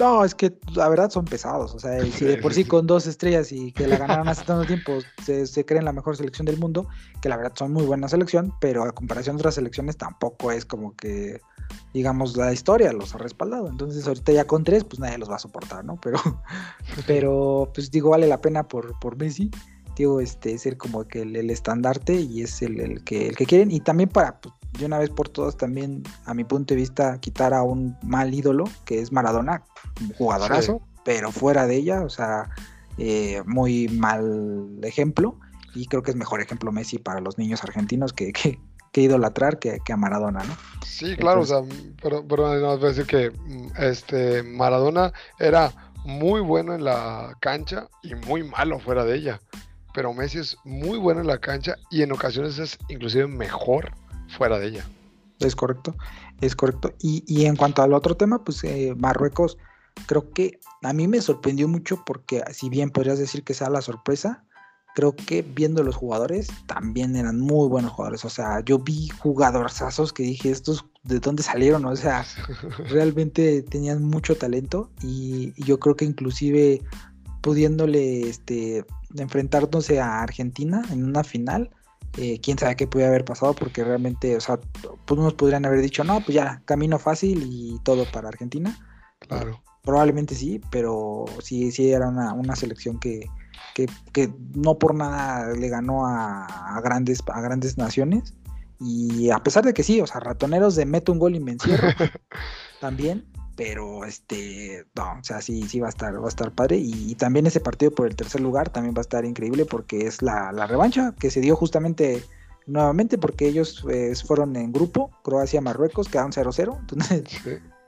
No, 0.00 0.24
es 0.24 0.34
que 0.34 0.58
la 0.74 0.88
verdad 0.88 1.08
son 1.10 1.24
pesados. 1.24 1.72
O 1.74 1.78
sea, 1.78 2.04
si 2.04 2.24
de 2.24 2.38
por 2.38 2.52
sí 2.54 2.64
con 2.64 2.86
dos 2.86 3.06
estrellas 3.06 3.52
y 3.52 3.70
que 3.72 3.86
la 3.86 3.96
ganaron 3.96 4.28
hace 4.28 4.44
tanto 4.44 4.66
tiempo 4.66 4.98
se, 5.24 5.64
creen 5.64 5.84
la 5.84 5.92
mejor 5.92 6.16
selección 6.16 6.46
del 6.46 6.58
mundo, 6.58 6.88
que 7.22 7.28
la 7.28 7.36
verdad 7.36 7.52
son 7.54 7.72
muy 7.72 7.84
buena 7.84 8.08
selección, 8.08 8.52
pero 8.60 8.82
a 8.82 8.92
comparación 8.92 9.36
de 9.36 9.42
otras 9.42 9.54
selecciones 9.54 9.96
tampoco 9.96 10.50
es 10.50 10.64
como 10.64 10.96
que, 10.96 11.40
digamos, 11.92 12.36
la 12.36 12.52
historia 12.52 12.92
los 12.92 13.14
ha 13.14 13.18
respaldado. 13.18 13.68
Entonces, 13.68 14.06
ahorita 14.08 14.32
ya 14.32 14.46
con 14.46 14.64
tres, 14.64 14.82
pues 14.82 14.98
nadie 14.98 15.18
los 15.18 15.30
va 15.30 15.36
a 15.36 15.40
soportar, 15.40 15.84
¿no? 15.84 15.96
Pero, 16.00 16.18
pero 17.06 17.70
pues 17.72 17.90
digo, 17.92 18.10
vale 18.10 18.26
la 18.26 18.40
pena 18.40 18.66
por, 18.66 18.98
por 18.98 19.16
Messi. 19.16 19.50
Digo, 19.96 20.20
este, 20.20 20.58
ser 20.58 20.76
como 20.76 21.06
que 21.06 21.22
el, 21.22 21.50
estandarte 21.50 22.14
y 22.14 22.42
es 22.42 22.62
el, 22.62 23.04
que, 23.04 23.28
el 23.28 23.36
que 23.36 23.46
quieren. 23.46 23.70
Y 23.70 23.78
también 23.78 24.08
para, 24.08 24.40
pues, 24.40 24.52
de 24.78 24.86
una 24.86 24.98
vez 24.98 25.10
por 25.10 25.28
todas 25.28 25.56
también, 25.56 26.02
a 26.24 26.34
mi 26.34 26.44
punto 26.44 26.74
de 26.74 26.80
vista, 26.80 27.18
quitar 27.20 27.54
a 27.54 27.62
un 27.62 27.96
mal 28.02 28.34
ídolo, 28.34 28.64
que 28.84 29.00
es 29.00 29.12
Maradona, 29.12 29.62
un 30.00 30.12
jugadorazo, 30.14 30.82
pero 31.04 31.30
fuera 31.30 31.66
de 31.66 31.76
ella, 31.76 32.02
o 32.02 32.08
sea, 32.08 32.50
eh, 32.98 33.42
muy 33.46 33.88
mal 33.88 34.78
ejemplo. 34.82 35.38
Y 35.74 35.86
creo 35.86 36.02
que 36.02 36.12
es 36.12 36.16
mejor 36.16 36.40
ejemplo 36.40 36.70
Messi 36.70 36.98
para 36.98 37.20
los 37.20 37.36
niños 37.38 37.62
argentinos 37.64 38.12
que, 38.12 38.32
que, 38.32 38.60
que 38.92 39.00
idolatrar 39.00 39.58
que, 39.58 39.80
a 39.88 39.96
Maradona, 39.96 40.44
¿no? 40.44 40.56
Sí, 40.86 41.16
claro, 41.16 41.40
o 41.40 41.44
sea, 41.44 41.62
pero, 42.00 42.26
pero 42.26 42.54
no, 42.60 42.76
voy 42.78 42.86
a 42.86 42.88
decir 42.88 43.06
que 43.06 43.30
mm, 43.30 43.72
este 43.78 44.42
Maradona 44.44 45.12
era 45.38 45.72
muy 46.04 46.40
bueno 46.40 46.74
en 46.74 46.84
la 46.84 47.36
cancha 47.40 47.88
y 48.02 48.14
muy 48.14 48.44
malo 48.44 48.78
fuera 48.78 49.04
de 49.04 49.16
ella. 49.16 49.40
Pero 49.94 50.12
Messi 50.12 50.38
es 50.38 50.56
muy 50.64 50.98
bueno 50.98 51.20
en 51.20 51.26
la 51.26 51.38
cancha 51.38 51.76
y 51.90 52.02
en 52.02 52.12
ocasiones 52.12 52.58
es 52.58 52.78
inclusive 52.88 53.26
mejor 53.26 53.92
fuera 54.36 54.58
de 54.58 54.68
ella. 54.68 54.86
Es 55.40 55.56
correcto, 55.56 55.94
es 56.40 56.54
correcto. 56.54 56.94
Y, 57.00 57.44
en 57.44 57.56
cuanto 57.56 57.82
al 57.82 57.92
otro 57.92 58.16
tema, 58.16 58.44
pues 58.44 58.62
eh, 58.64 58.94
Marruecos, 58.96 59.58
creo 60.06 60.30
que 60.30 60.60
a 60.82 60.92
mí 60.92 61.08
me 61.08 61.20
sorprendió 61.20 61.68
mucho 61.68 62.02
porque 62.04 62.42
si 62.52 62.68
bien 62.68 62.90
podrías 62.90 63.18
decir 63.18 63.42
que 63.42 63.54
sea 63.54 63.70
la 63.70 63.82
sorpresa, 63.82 64.44
creo 64.94 65.14
que 65.14 65.42
viendo 65.42 65.82
los 65.82 65.96
jugadores 65.96 66.48
también 66.66 67.16
eran 67.16 67.40
muy 67.40 67.68
buenos 67.68 67.92
jugadores. 67.92 68.24
O 68.24 68.30
sea, 68.30 68.60
yo 68.60 68.78
vi 68.78 69.08
jugadorzazos 69.08 70.12
que 70.12 70.22
dije, 70.22 70.50
estos 70.50 70.84
de 71.02 71.18
dónde 71.18 71.42
salieron, 71.42 71.84
o 71.84 71.96
sea, 71.96 72.24
realmente 72.90 73.62
tenían 73.62 74.02
mucho 74.02 74.36
talento 74.36 74.90
y, 75.02 75.52
y, 75.56 75.64
yo 75.64 75.78
creo 75.78 75.96
que 75.96 76.04
inclusive 76.04 76.80
pudiéndole 77.42 78.22
este 78.22 78.86
enfrentándose 79.16 80.00
a 80.00 80.22
Argentina 80.22 80.82
en 80.90 81.04
una 81.04 81.24
final, 81.24 81.70
eh, 82.16 82.40
quién 82.40 82.58
sabe 82.58 82.76
qué 82.76 82.86
puede 82.86 83.06
haber 83.06 83.24
pasado, 83.24 83.54
porque 83.54 83.82
realmente, 83.82 84.36
o 84.36 84.40
sea, 84.40 84.60
pues 85.04 85.20
nos 85.20 85.34
podrían 85.34 85.66
haber 85.66 85.80
dicho, 85.80 86.04
no, 86.04 86.20
pues 86.20 86.34
ya, 86.34 86.62
camino 86.64 86.98
fácil 86.98 87.46
y 87.50 87.78
todo 87.82 88.04
para 88.12 88.28
Argentina. 88.28 88.76
Claro. 89.18 89.62
Probablemente 89.82 90.34
sí, 90.34 90.60
pero 90.70 91.24
sí, 91.42 91.72
sí 91.72 91.90
era 91.90 92.08
una, 92.08 92.56
selección 92.56 92.98
que, 92.98 93.28
que, 93.74 94.32
no 94.54 94.78
por 94.78 94.94
nada 94.94 95.52
le 95.52 95.68
ganó 95.68 96.06
a, 96.06 96.80
grandes, 96.82 97.20
a 97.26 97.40
grandes 97.40 97.76
naciones. 97.76 98.34
Y 98.80 99.30
a 99.30 99.38
pesar 99.38 99.64
de 99.64 99.74
que 99.74 99.82
sí, 99.82 100.00
o 100.00 100.06
sea, 100.06 100.20
ratoneros 100.20 100.74
de 100.74 100.86
meto 100.86 101.12
un 101.12 101.18
gol 101.18 101.34
y 101.34 101.40
me 101.40 101.52
encierro, 101.52 101.88
también, 102.80 103.26
pero 103.56 104.04
este, 104.04 104.84
no, 104.94 105.18
o 105.20 105.24
sea, 105.24 105.40
sí, 105.40 105.62
sí 105.68 105.80
va 105.80 105.86
a 105.86 105.90
estar, 105.90 106.20
va 106.20 106.26
a 106.26 106.28
estar 106.28 106.50
padre. 106.52 106.76
Y, 106.78 107.14
también 107.14 107.46
ese 107.46 107.60
partido 107.60 107.90
por 107.90 108.06
el 108.06 108.16
tercer 108.16 108.40
lugar 108.40 108.70
también 108.70 108.94
va 108.94 109.00
a 109.00 109.02
estar 109.02 109.24
increíble 109.24 109.64
porque 109.64 110.06
es 110.06 110.22
la, 110.22 110.50
revancha 110.66 111.14
que 111.18 111.30
se 111.30 111.40
dio 111.40 111.56
justamente 111.56 112.22
nuevamente 112.66 113.18
porque 113.18 113.46
ellos 113.46 113.84
eh, 113.90 114.14
fueron 114.26 114.56
en 114.56 114.72
grupo, 114.72 115.10
Croacia-Marruecos, 115.22 116.08
quedaron 116.08 116.32
0-0, 116.32 116.78
entonces 116.80 117.24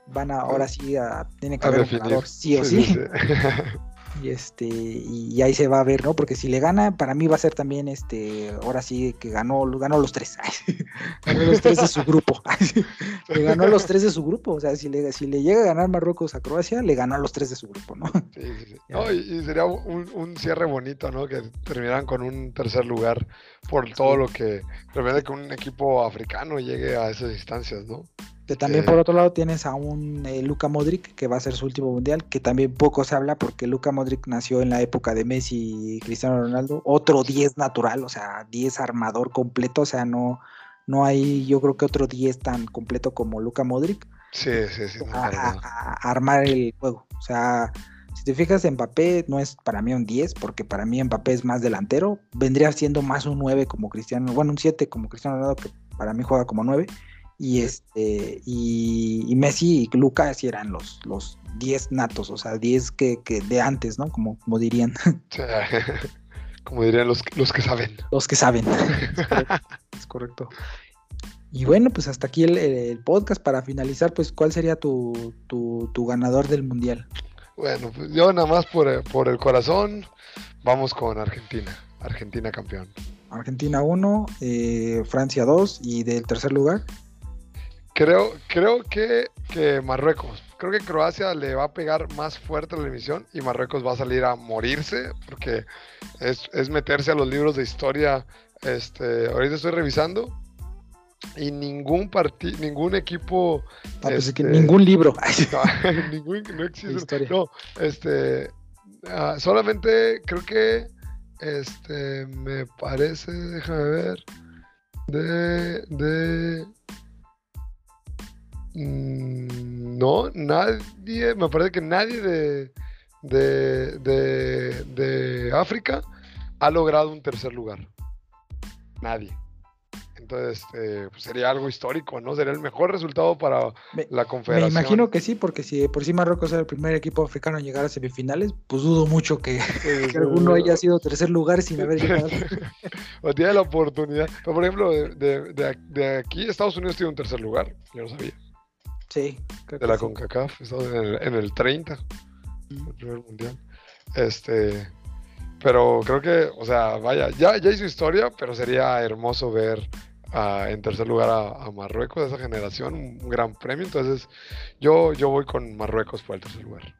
van 0.07 0.31
a, 0.31 0.41
ahora 0.41 0.67
sí 0.67 0.95
a, 0.95 1.27
tiene 1.39 1.57
que 1.57 1.67
haber 1.67 1.81
un 1.81 2.25
sí 2.25 2.57
o 2.57 2.63
sí. 2.63 2.95
Y 4.21 4.29
este, 4.29 4.65
y 4.65 5.41
ahí 5.41 5.53
se 5.53 5.67
va 5.67 5.79
a 5.79 5.83
ver, 5.83 6.03
¿no? 6.03 6.15
Porque 6.15 6.35
si 6.35 6.47
le 6.47 6.59
gana, 6.59 6.97
para 6.97 7.13
mí 7.13 7.27
va 7.27 7.35
a 7.35 7.39
ser 7.39 7.53
también 7.53 7.87
este, 7.87 8.49
ahora 8.63 8.81
sí 8.81 9.15
que 9.19 9.29
ganó, 9.29 9.63
ganó 9.77 9.99
los 9.99 10.11
tres. 10.11 10.37
ganó 11.25 11.43
los 11.43 11.61
tres 11.61 11.77
de 11.77 11.87
su 11.87 12.03
grupo. 12.03 12.41
le 13.27 13.43
ganó 13.43 13.67
los 13.67 13.85
tres 13.85 14.01
de 14.01 14.11
su 14.11 14.23
grupo. 14.23 14.53
O 14.53 14.59
sea, 14.59 14.75
si 14.75 14.89
le, 14.89 15.11
si 15.11 15.27
le 15.27 15.43
llega 15.43 15.61
a 15.61 15.65
ganar 15.65 15.89
Marruecos 15.89 16.33
a 16.35 16.39
Croacia, 16.39 16.81
le 16.81 16.95
ganó 16.95 17.15
a 17.15 17.19
los 17.19 17.31
tres 17.31 17.49
de 17.49 17.55
su 17.55 17.67
grupo, 17.67 17.95
¿no? 17.95 18.07
Sí, 18.33 18.41
sí, 18.59 18.65
sí. 18.65 19.35
y, 19.35 19.43
sería 19.43 19.65
un, 19.65 20.35
cierre 20.37 20.65
bonito, 20.65 21.11
¿no? 21.11 21.27
Que 21.27 21.41
terminaran 21.63 22.05
con 22.05 22.21
un 22.21 22.53
tercer 22.53 22.85
lugar 22.85 23.27
por 23.69 23.91
todo 23.93 24.17
lo 24.17 24.27
que 24.27 24.61
permite 24.93 25.23
que 25.23 25.31
un 25.31 25.51
equipo 25.51 26.03
africano 26.03 26.59
llegue 26.59 26.95
a 26.95 27.09
esas 27.09 27.31
instancias, 27.33 27.85
¿no? 27.85 28.03
Que 28.47 28.55
también 28.55 28.85
por 28.85 28.97
otro 28.97 29.13
lado 29.13 29.33
tienes 29.33 29.65
a 29.65 29.75
un 29.75 30.25
eh, 30.25 30.41
Luka 30.41 30.69
Modric 30.69 31.13
que 31.15 31.27
va 31.27 31.35
a 31.35 31.41
ser 31.41 31.53
su 31.53 31.65
último 31.65 31.91
mundial, 31.91 32.23
que 32.23 32.39
también 32.39 32.73
poco 32.73 33.03
se 33.03 33.13
habla 33.13 33.35
porque 33.35 33.67
Luka 33.67 33.91
Modric 33.91 34.25
nació 34.25 34.61
en 34.61 34.69
la 34.69 34.81
época 34.81 35.13
de 35.13 35.25
Messi 35.25 35.97
y 35.97 35.99
Cristiano 35.99 36.41
Ronaldo, 36.41 36.81
otro 36.85 37.23
10 37.23 37.57
natural, 37.57 38.05
o 38.05 38.09
sea, 38.09 38.47
10 38.49 38.79
armador 38.79 39.31
completo, 39.31 39.81
o 39.81 39.85
sea, 39.85 40.05
no, 40.05 40.39
no 40.85 41.03
hay 41.03 41.45
yo 41.45 41.59
creo 41.59 41.75
que 41.75 41.83
otro 41.83 42.07
10 42.07 42.39
tan 42.39 42.65
completo 42.67 43.11
como 43.11 43.41
Luka 43.41 43.65
Modric. 43.65 44.07
Sí, 44.31 44.51
sí, 44.69 44.87
sí. 44.87 44.99
A, 45.11 46.09
armar 46.09 46.45
el 46.45 46.73
juego, 46.79 47.05
o 47.19 47.21
sea, 47.21 47.73
si 48.15 48.23
te 48.23 48.33
fijas, 48.33 48.63
Mbappé 48.63 49.25
no 49.27 49.41
es 49.41 49.57
para 49.57 49.81
mí 49.81 49.93
un 49.93 50.05
10, 50.05 50.35
porque 50.35 50.63
para 50.63 50.85
mí 50.85 51.03
Mbappé 51.03 51.33
es 51.33 51.43
más 51.43 51.61
delantero, 51.61 52.17
vendría 52.33 52.71
siendo 52.71 53.01
más 53.01 53.25
un 53.25 53.39
9 53.39 53.65
como 53.65 53.89
Cristiano, 53.89 54.31
bueno, 54.31 54.51
un 54.51 54.57
7 54.57 54.87
como 54.87 55.09
Cristiano 55.09 55.35
Ronaldo, 55.35 55.57
que 55.57 55.69
para 55.97 56.13
mí 56.13 56.23
juega 56.23 56.45
como 56.45 56.63
9 56.63 56.87
y 57.39 57.61
este 57.61 58.41
y, 58.45 59.33
Messi 59.35 59.89
y 59.91 59.97
Lucas 59.97 60.43
eran 60.43 60.71
los 60.71 60.99
los 61.05 61.37
10 61.57 61.91
natos, 61.91 62.29
o 62.29 62.37
sea, 62.37 62.57
10 62.57 62.91
que, 62.91 63.19
de 63.47 63.61
antes, 63.61 63.99
¿no? 63.99 64.09
Como, 64.09 64.37
como 64.39 64.59
dirían. 64.59 64.93
como 66.63 66.83
dirían 66.83 67.07
los, 67.07 67.21
los 67.35 67.51
que 67.51 67.61
saben. 67.61 67.97
Los 68.11 68.27
que 68.27 68.35
saben. 68.35 68.65
es, 69.97 70.07
correcto. 70.07 70.49
Y 71.51 71.65
bueno, 71.65 71.89
pues 71.89 72.07
hasta 72.07 72.27
aquí 72.27 72.43
el, 72.43 72.99
podcast. 73.03 73.41
Para 73.41 73.61
finalizar, 73.61 74.13
pues, 74.13 74.31
¿cuál 74.31 74.51
sería 74.51 74.75
tu, 74.75 75.33
tu, 75.47 76.05
ganador 76.05 76.47
del 76.47 76.63
mundial? 76.63 77.07
Bueno, 77.55 77.91
pues 77.95 78.11
yo 78.11 78.31
nada 78.33 78.47
más 78.47 78.65
por, 78.67 79.03
por 79.05 79.29
el 79.29 79.37
corazón, 79.37 80.05
vamos 80.63 80.93
con 80.93 81.17
Argentina. 81.17 81.75
Argentina 82.01 82.51
campeón. 82.51 82.87
Argentina 83.29 83.81
1, 83.81 84.25
eh, 84.41 85.03
Francia 85.07 85.45
2 85.45 85.79
y 85.83 86.03
del 86.03 86.25
tercer 86.27 86.51
lugar. 86.51 86.83
Creo, 87.97 88.33
creo 88.45 88.83
que, 88.83 89.25
que, 89.49 89.81
Marruecos. 89.81 90.43
Creo 90.59 90.71
que 90.71 90.77
Croacia 90.77 91.33
le 91.33 91.55
va 91.55 91.63
a 91.63 91.73
pegar 91.73 92.13
más 92.13 92.37
fuerte 92.37 92.75
a 92.75 92.77
la 92.77 92.89
emisión 92.89 93.25
y 93.33 93.41
Marruecos 93.41 93.83
va 93.83 93.93
a 93.93 93.95
salir 93.95 94.23
a 94.23 94.35
morirse 94.35 95.09
porque 95.27 95.65
es, 96.19 96.69
meterse 96.69 97.09
a 97.09 97.15
los 97.15 97.27
libros 97.27 97.55
de 97.55 97.63
historia. 97.63 98.23
Este, 98.61 99.31
ahorita 99.31 99.55
estoy 99.55 99.71
revisando 99.71 100.31
y 101.37 101.49
ningún 101.49 102.07
partido, 102.07 102.59
ningún 102.59 102.93
equipo. 102.93 103.63
Ah, 103.83 104.09
pues 104.09 104.27
este, 104.27 104.43
ningún 104.43 104.85
libro. 104.85 105.15
No, 105.51 105.91
ningún, 106.11 106.43
no 106.55 106.65
existe. 106.65 107.27
No, 107.27 107.49
este, 107.79 108.51
ah, 109.09 109.37
solamente 109.39 110.21
creo 110.23 110.45
que, 110.45 110.85
este, 111.41 112.27
me 112.27 112.67
parece, 112.79 113.31
déjame 113.31 113.83
ver, 113.89 114.23
de, 115.07 115.81
de 115.87 116.77
no, 118.77 120.29
nadie, 120.35 121.33
me 121.35 121.49
parece 121.49 121.71
que 121.71 121.81
nadie 121.81 122.21
de, 122.21 122.71
de, 123.23 124.83
de, 124.85 125.51
África 125.51 126.03
ha 126.59 126.69
logrado 126.69 127.11
un 127.11 127.21
tercer 127.21 127.53
lugar. 127.53 127.87
Nadie. 129.01 129.35
Entonces, 130.17 130.61
este, 130.63 131.09
pues, 131.09 131.23
sería 131.23 131.49
algo 131.49 131.69
histórico, 131.69 132.21
¿no? 132.21 132.35
Sería 132.35 132.53
el 132.53 132.59
mejor 132.59 132.91
resultado 132.91 133.35
para 133.37 133.73
la 134.09 134.25
confederación. 134.25 134.73
Me 134.73 134.79
imagino 134.79 135.09
que 135.09 135.21
sí, 135.21 135.33
porque 135.33 135.63
si 135.63 135.87
por 135.87 136.03
sí 136.05 136.13
Marruecos 136.13 136.51
era 136.51 136.59
el 136.59 136.67
primer 136.67 136.93
equipo 136.93 137.23
africano 137.23 137.57
en 137.57 137.63
llegar 137.63 137.85
a 137.85 137.89
semifinales, 137.89 138.53
pues 138.67 138.83
dudo 138.83 139.07
mucho 139.07 139.39
que, 139.39 139.59
alguno 140.15 140.53
haya 140.53 140.77
sido 140.77 140.99
tercer 140.99 141.31
lugar 141.31 141.63
sin 141.63 141.81
haber 141.81 141.99
llegado. 141.99 142.27
o 143.21 143.33
tiene 143.33 143.53
la 143.53 143.61
oportunidad. 143.61 144.29
por 144.43 144.63
ejemplo, 144.63 144.91
de, 144.91 145.53
de, 145.55 146.17
aquí 146.17 146.47
Estados 146.47 146.77
Unidos 146.77 146.97
tiene 146.97 147.09
un 147.09 147.15
tercer 147.15 147.39
lugar, 147.39 147.73
yo 147.95 148.03
no 148.03 148.09
sabía. 148.09 148.33
Sí. 149.09 149.37
de 149.69 149.87
la 149.87 149.97
CONCACAF, 149.97 150.61
en 150.71 150.95
el, 150.95 151.21
en 151.21 151.33
el 151.35 151.53
30, 151.53 151.97
el 152.69 152.95
primer 152.95 153.19
mundial. 153.19 153.57
Este, 154.15 154.87
pero 155.61 156.01
creo 156.05 156.21
que, 156.21 156.49
o 156.57 156.65
sea, 156.65 156.97
vaya, 156.97 157.29
ya, 157.31 157.57
ya 157.57 157.71
hizo 157.71 157.85
historia, 157.85 158.31
pero 158.37 158.53
sería 158.53 159.01
hermoso 159.01 159.51
ver 159.51 159.89
en 160.33 160.81
tercer 160.81 161.07
lugar 161.07 161.29
a, 161.29 161.71
Marruecos 161.71 162.23
de 162.23 162.35
esa 162.35 162.43
generación, 162.43 162.93
un 162.93 163.29
gran 163.29 163.53
premio. 163.53 163.85
Entonces, 163.85 164.27
yo, 164.79 165.13
yo 165.13 165.29
voy 165.29 165.45
con 165.45 165.75
Marruecos 165.77 166.21
por 166.21 166.35
el 166.35 166.41
tercer 166.41 166.63
lugar. 166.63 166.95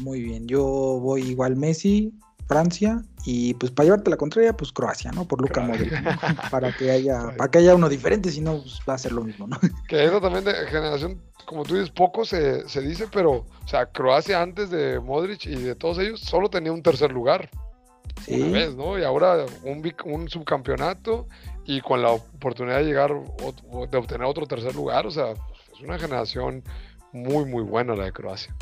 Muy 0.00 0.22
bien, 0.22 0.46
yo 0.46 0.62
voy 0.64 1.22
igual 1.22 1.56
Messi, 1.56 2.12
Francia 2.52 3.02
y 3.24 3.54
pues 3.54 3.72
para 3.72 3.84
llevarte 3.84 4.10
la 4.10 4.18
contraria, 4.18 4.54
pues 4.54 4.72
Croacia, 4.72 5.10
¿no? 5.10 5.24
Por 5.26 5.40
Luca 5.40 5.62
Modric, 5.62 5.90
para 6.50 6.70
que 6.76 6.90
haya, 6.90 7.34
para 7.36 7.50
que 7.50 7.58
haya 7.58 7.74
uno 7.74 7.88
diferente, 7.88 8.30
si 8.30 8.42
no 8.42 8.60
pues, 8.60 8.80
va 8.86 8.94
a 8.94 8.98
ser 8.98 9.12
lo 9.12 9.24
mismo, 9.24 9.46
¿no? 9.46 9.58
Que 9.88 10.04
eso 10.04 10.20
también 10.20 10.44
de 10.44 10.52
generación, 10.66 11.22
como 11.46 11.62
tú 11.62 11.74
dices, 11.76 11.90
poco 11.90 12.26
se, 12.26 12.64
dice, 12.82 13.06
pero, 13.10 13.30
o 13.30 13.68
sea, 13.68 13.86
Croacia 13.86 14.42
antes 14.42 14.68
de 14.68 15.00
Modric 15.00 15.46
y 15.46 15.54
de 15.54 15.74
todos 15.74 15.98
ellos 15.98 16.20
solo 16.20 16.50
tenía 16.50 16.72
un 16.72 16.82
tercer 16.82 17.10
lugar. 17.10 17.48
Sí. 18.26 18.42
Una 18.42 18.52
vez, 18.52 18.74
¿no? 18.74 18.98
Y 18.98 19.04
ahora 19.04 19.46
un, 19.64 19.94
un 20.04 20.28
subcampeonato 20.28 21.26
y 21.64 21.80
con 21.80 22.02
la 22.02 22.10
oportunidad 22.10 22.78
de 22.78 22.84
llegar, 22.84 23.12
de 23.90 23.96
obtener 23.96 24.26
otro 24.26 24.46
tercer 24.46 24.74
lugar, 24.74 25.06
o 25.06 25.10
sea, 25.10 25.30
es 25.72 25.80
una 25.80 25.98
generación 25.98 26.62
muy, 27.12 27.46
muy 27.46 27.62
buena 27.62 27.94
la 27.94 28.04
de 28.04 28.12
Croacia. 28.12 28.54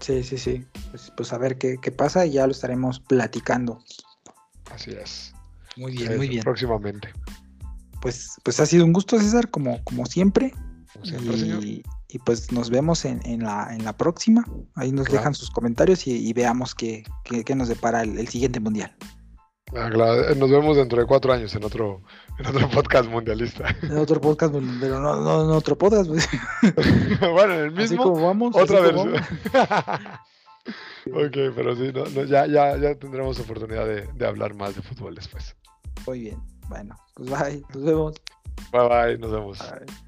Sí, 0.00 0.22
sí, 0.22 0.38
sí. 0.38 0.64
Pues, 0.90 1.12
pues 1.16 1.32
a 1.32 1.38
ver 1.38 1.58
qué, 1.58 1.78
pasa 1.92 2.26
y 2.26 2.32
ya 2.32 2.46
lo 2.46 2.52
estaremos 2.52 3.00
platicando. 3.00 3.82
Así 4.70 4.92
es. 4.92 5.32
Muy 5.76 5.92
bien, 5.92 6.16
muy 6.16 6.28
bien. 6.28 6.42
Próximamente. 6.42 7.12
Pues, 8.00 8.36
pues 8.42 8.60
ha 8.60 8.66
sido 8.66 8.84
un 8.84 8.92
gusto, 8.92 9.18
César, 9.18 9.50
como, 9.50 9.82
como 9.84 10.06
siempre. 10.06 10.52
y, 11.02 11.82
y, 12.08 12.18
pues 12.20 12.52
nos 12.52 12.70
vemos 12.70 13.04
en, 13.04 13.20
en, 13.26 13.42
la, 13.42 13.68
en 13.72 13.84
la 13.84 13.96
próxima. 13.96 14.46
Ahí 14.74 14.92
nos 14.92 15.06
dejan 15.06 15.34
sus 15.34 15.50
comentarios 15.50 16.06
y, 16.06 16.32
veamos 16.32 16.74
qué, 16.74 17.04
qué, 17.24 17.54
nos 17.54 17.68
depara 17.68 18.02
el 18.02 18.28
siguiente 18.28 18.60
mundial. 18.60 18.94
Ah, 19.74 19.90
claro. 19.90 20.34
Nos 20.36 20.50
vemos 20.50 20.76
dentro 20.76 21.00
de 21.00 21.06
cuatro 21.06 21.32
años 21.32 21.54
en 21.54 21.64
otro, 21.64 22.02
en 22.38 22.46
otro 22.46 22.68
podcast 22.74 23.08
mundialista. 23.08 23.74
En 23.82 23.98
otro 23.98 24.20
podcast, 24.20 24.54
pero 24.80 25.00
no, 25.00 25.16
no 25.16 25.44
en 25.44 25.50
otro 25.50 25.76
podcast. 25.76 26.08
Pues. 26.08 26.28
bueno, 27.20 27.54
en 27.54 27.60
el 27.60 27.70
mismo. 27.72 27.82
Así 27.82 27.96
como 27.96 28.26
vamos. 28.26 28.54
Otra 28.54 28.80
versión. 28.80 29.14
ok, 31.12 31.54
pero 31.54 31.74
sí, 31.74 31.90
no, 31.92 32.04
no, 32.06 32.24
ya, 32.24 32.46
ya, 32.46 32.76
ya 32.76 32.94
tendremos 32.94 33.38
oportunidad 33.40 33.86
de, 33.86 34.06
de 34.06 34.26
hablar 34.26 34.54
más 34.54 34.76
de 34.76 34.82
fútbol 34.82 35.14
después. 35.14 35.56
Muy 36.06 36.20
bien. 36.20 36.40
Bueno, 36.68 36.96
pues 37.14 37.28
bye. 37.30 37.62
Nos 37.74 37.84
vemos. 37.84 38.14
Bye 38.72 38.88
bye, 38.88 39.18
nos 39.18 39.32
vemos. 39.32 39.58
Bye. 39.58 40.05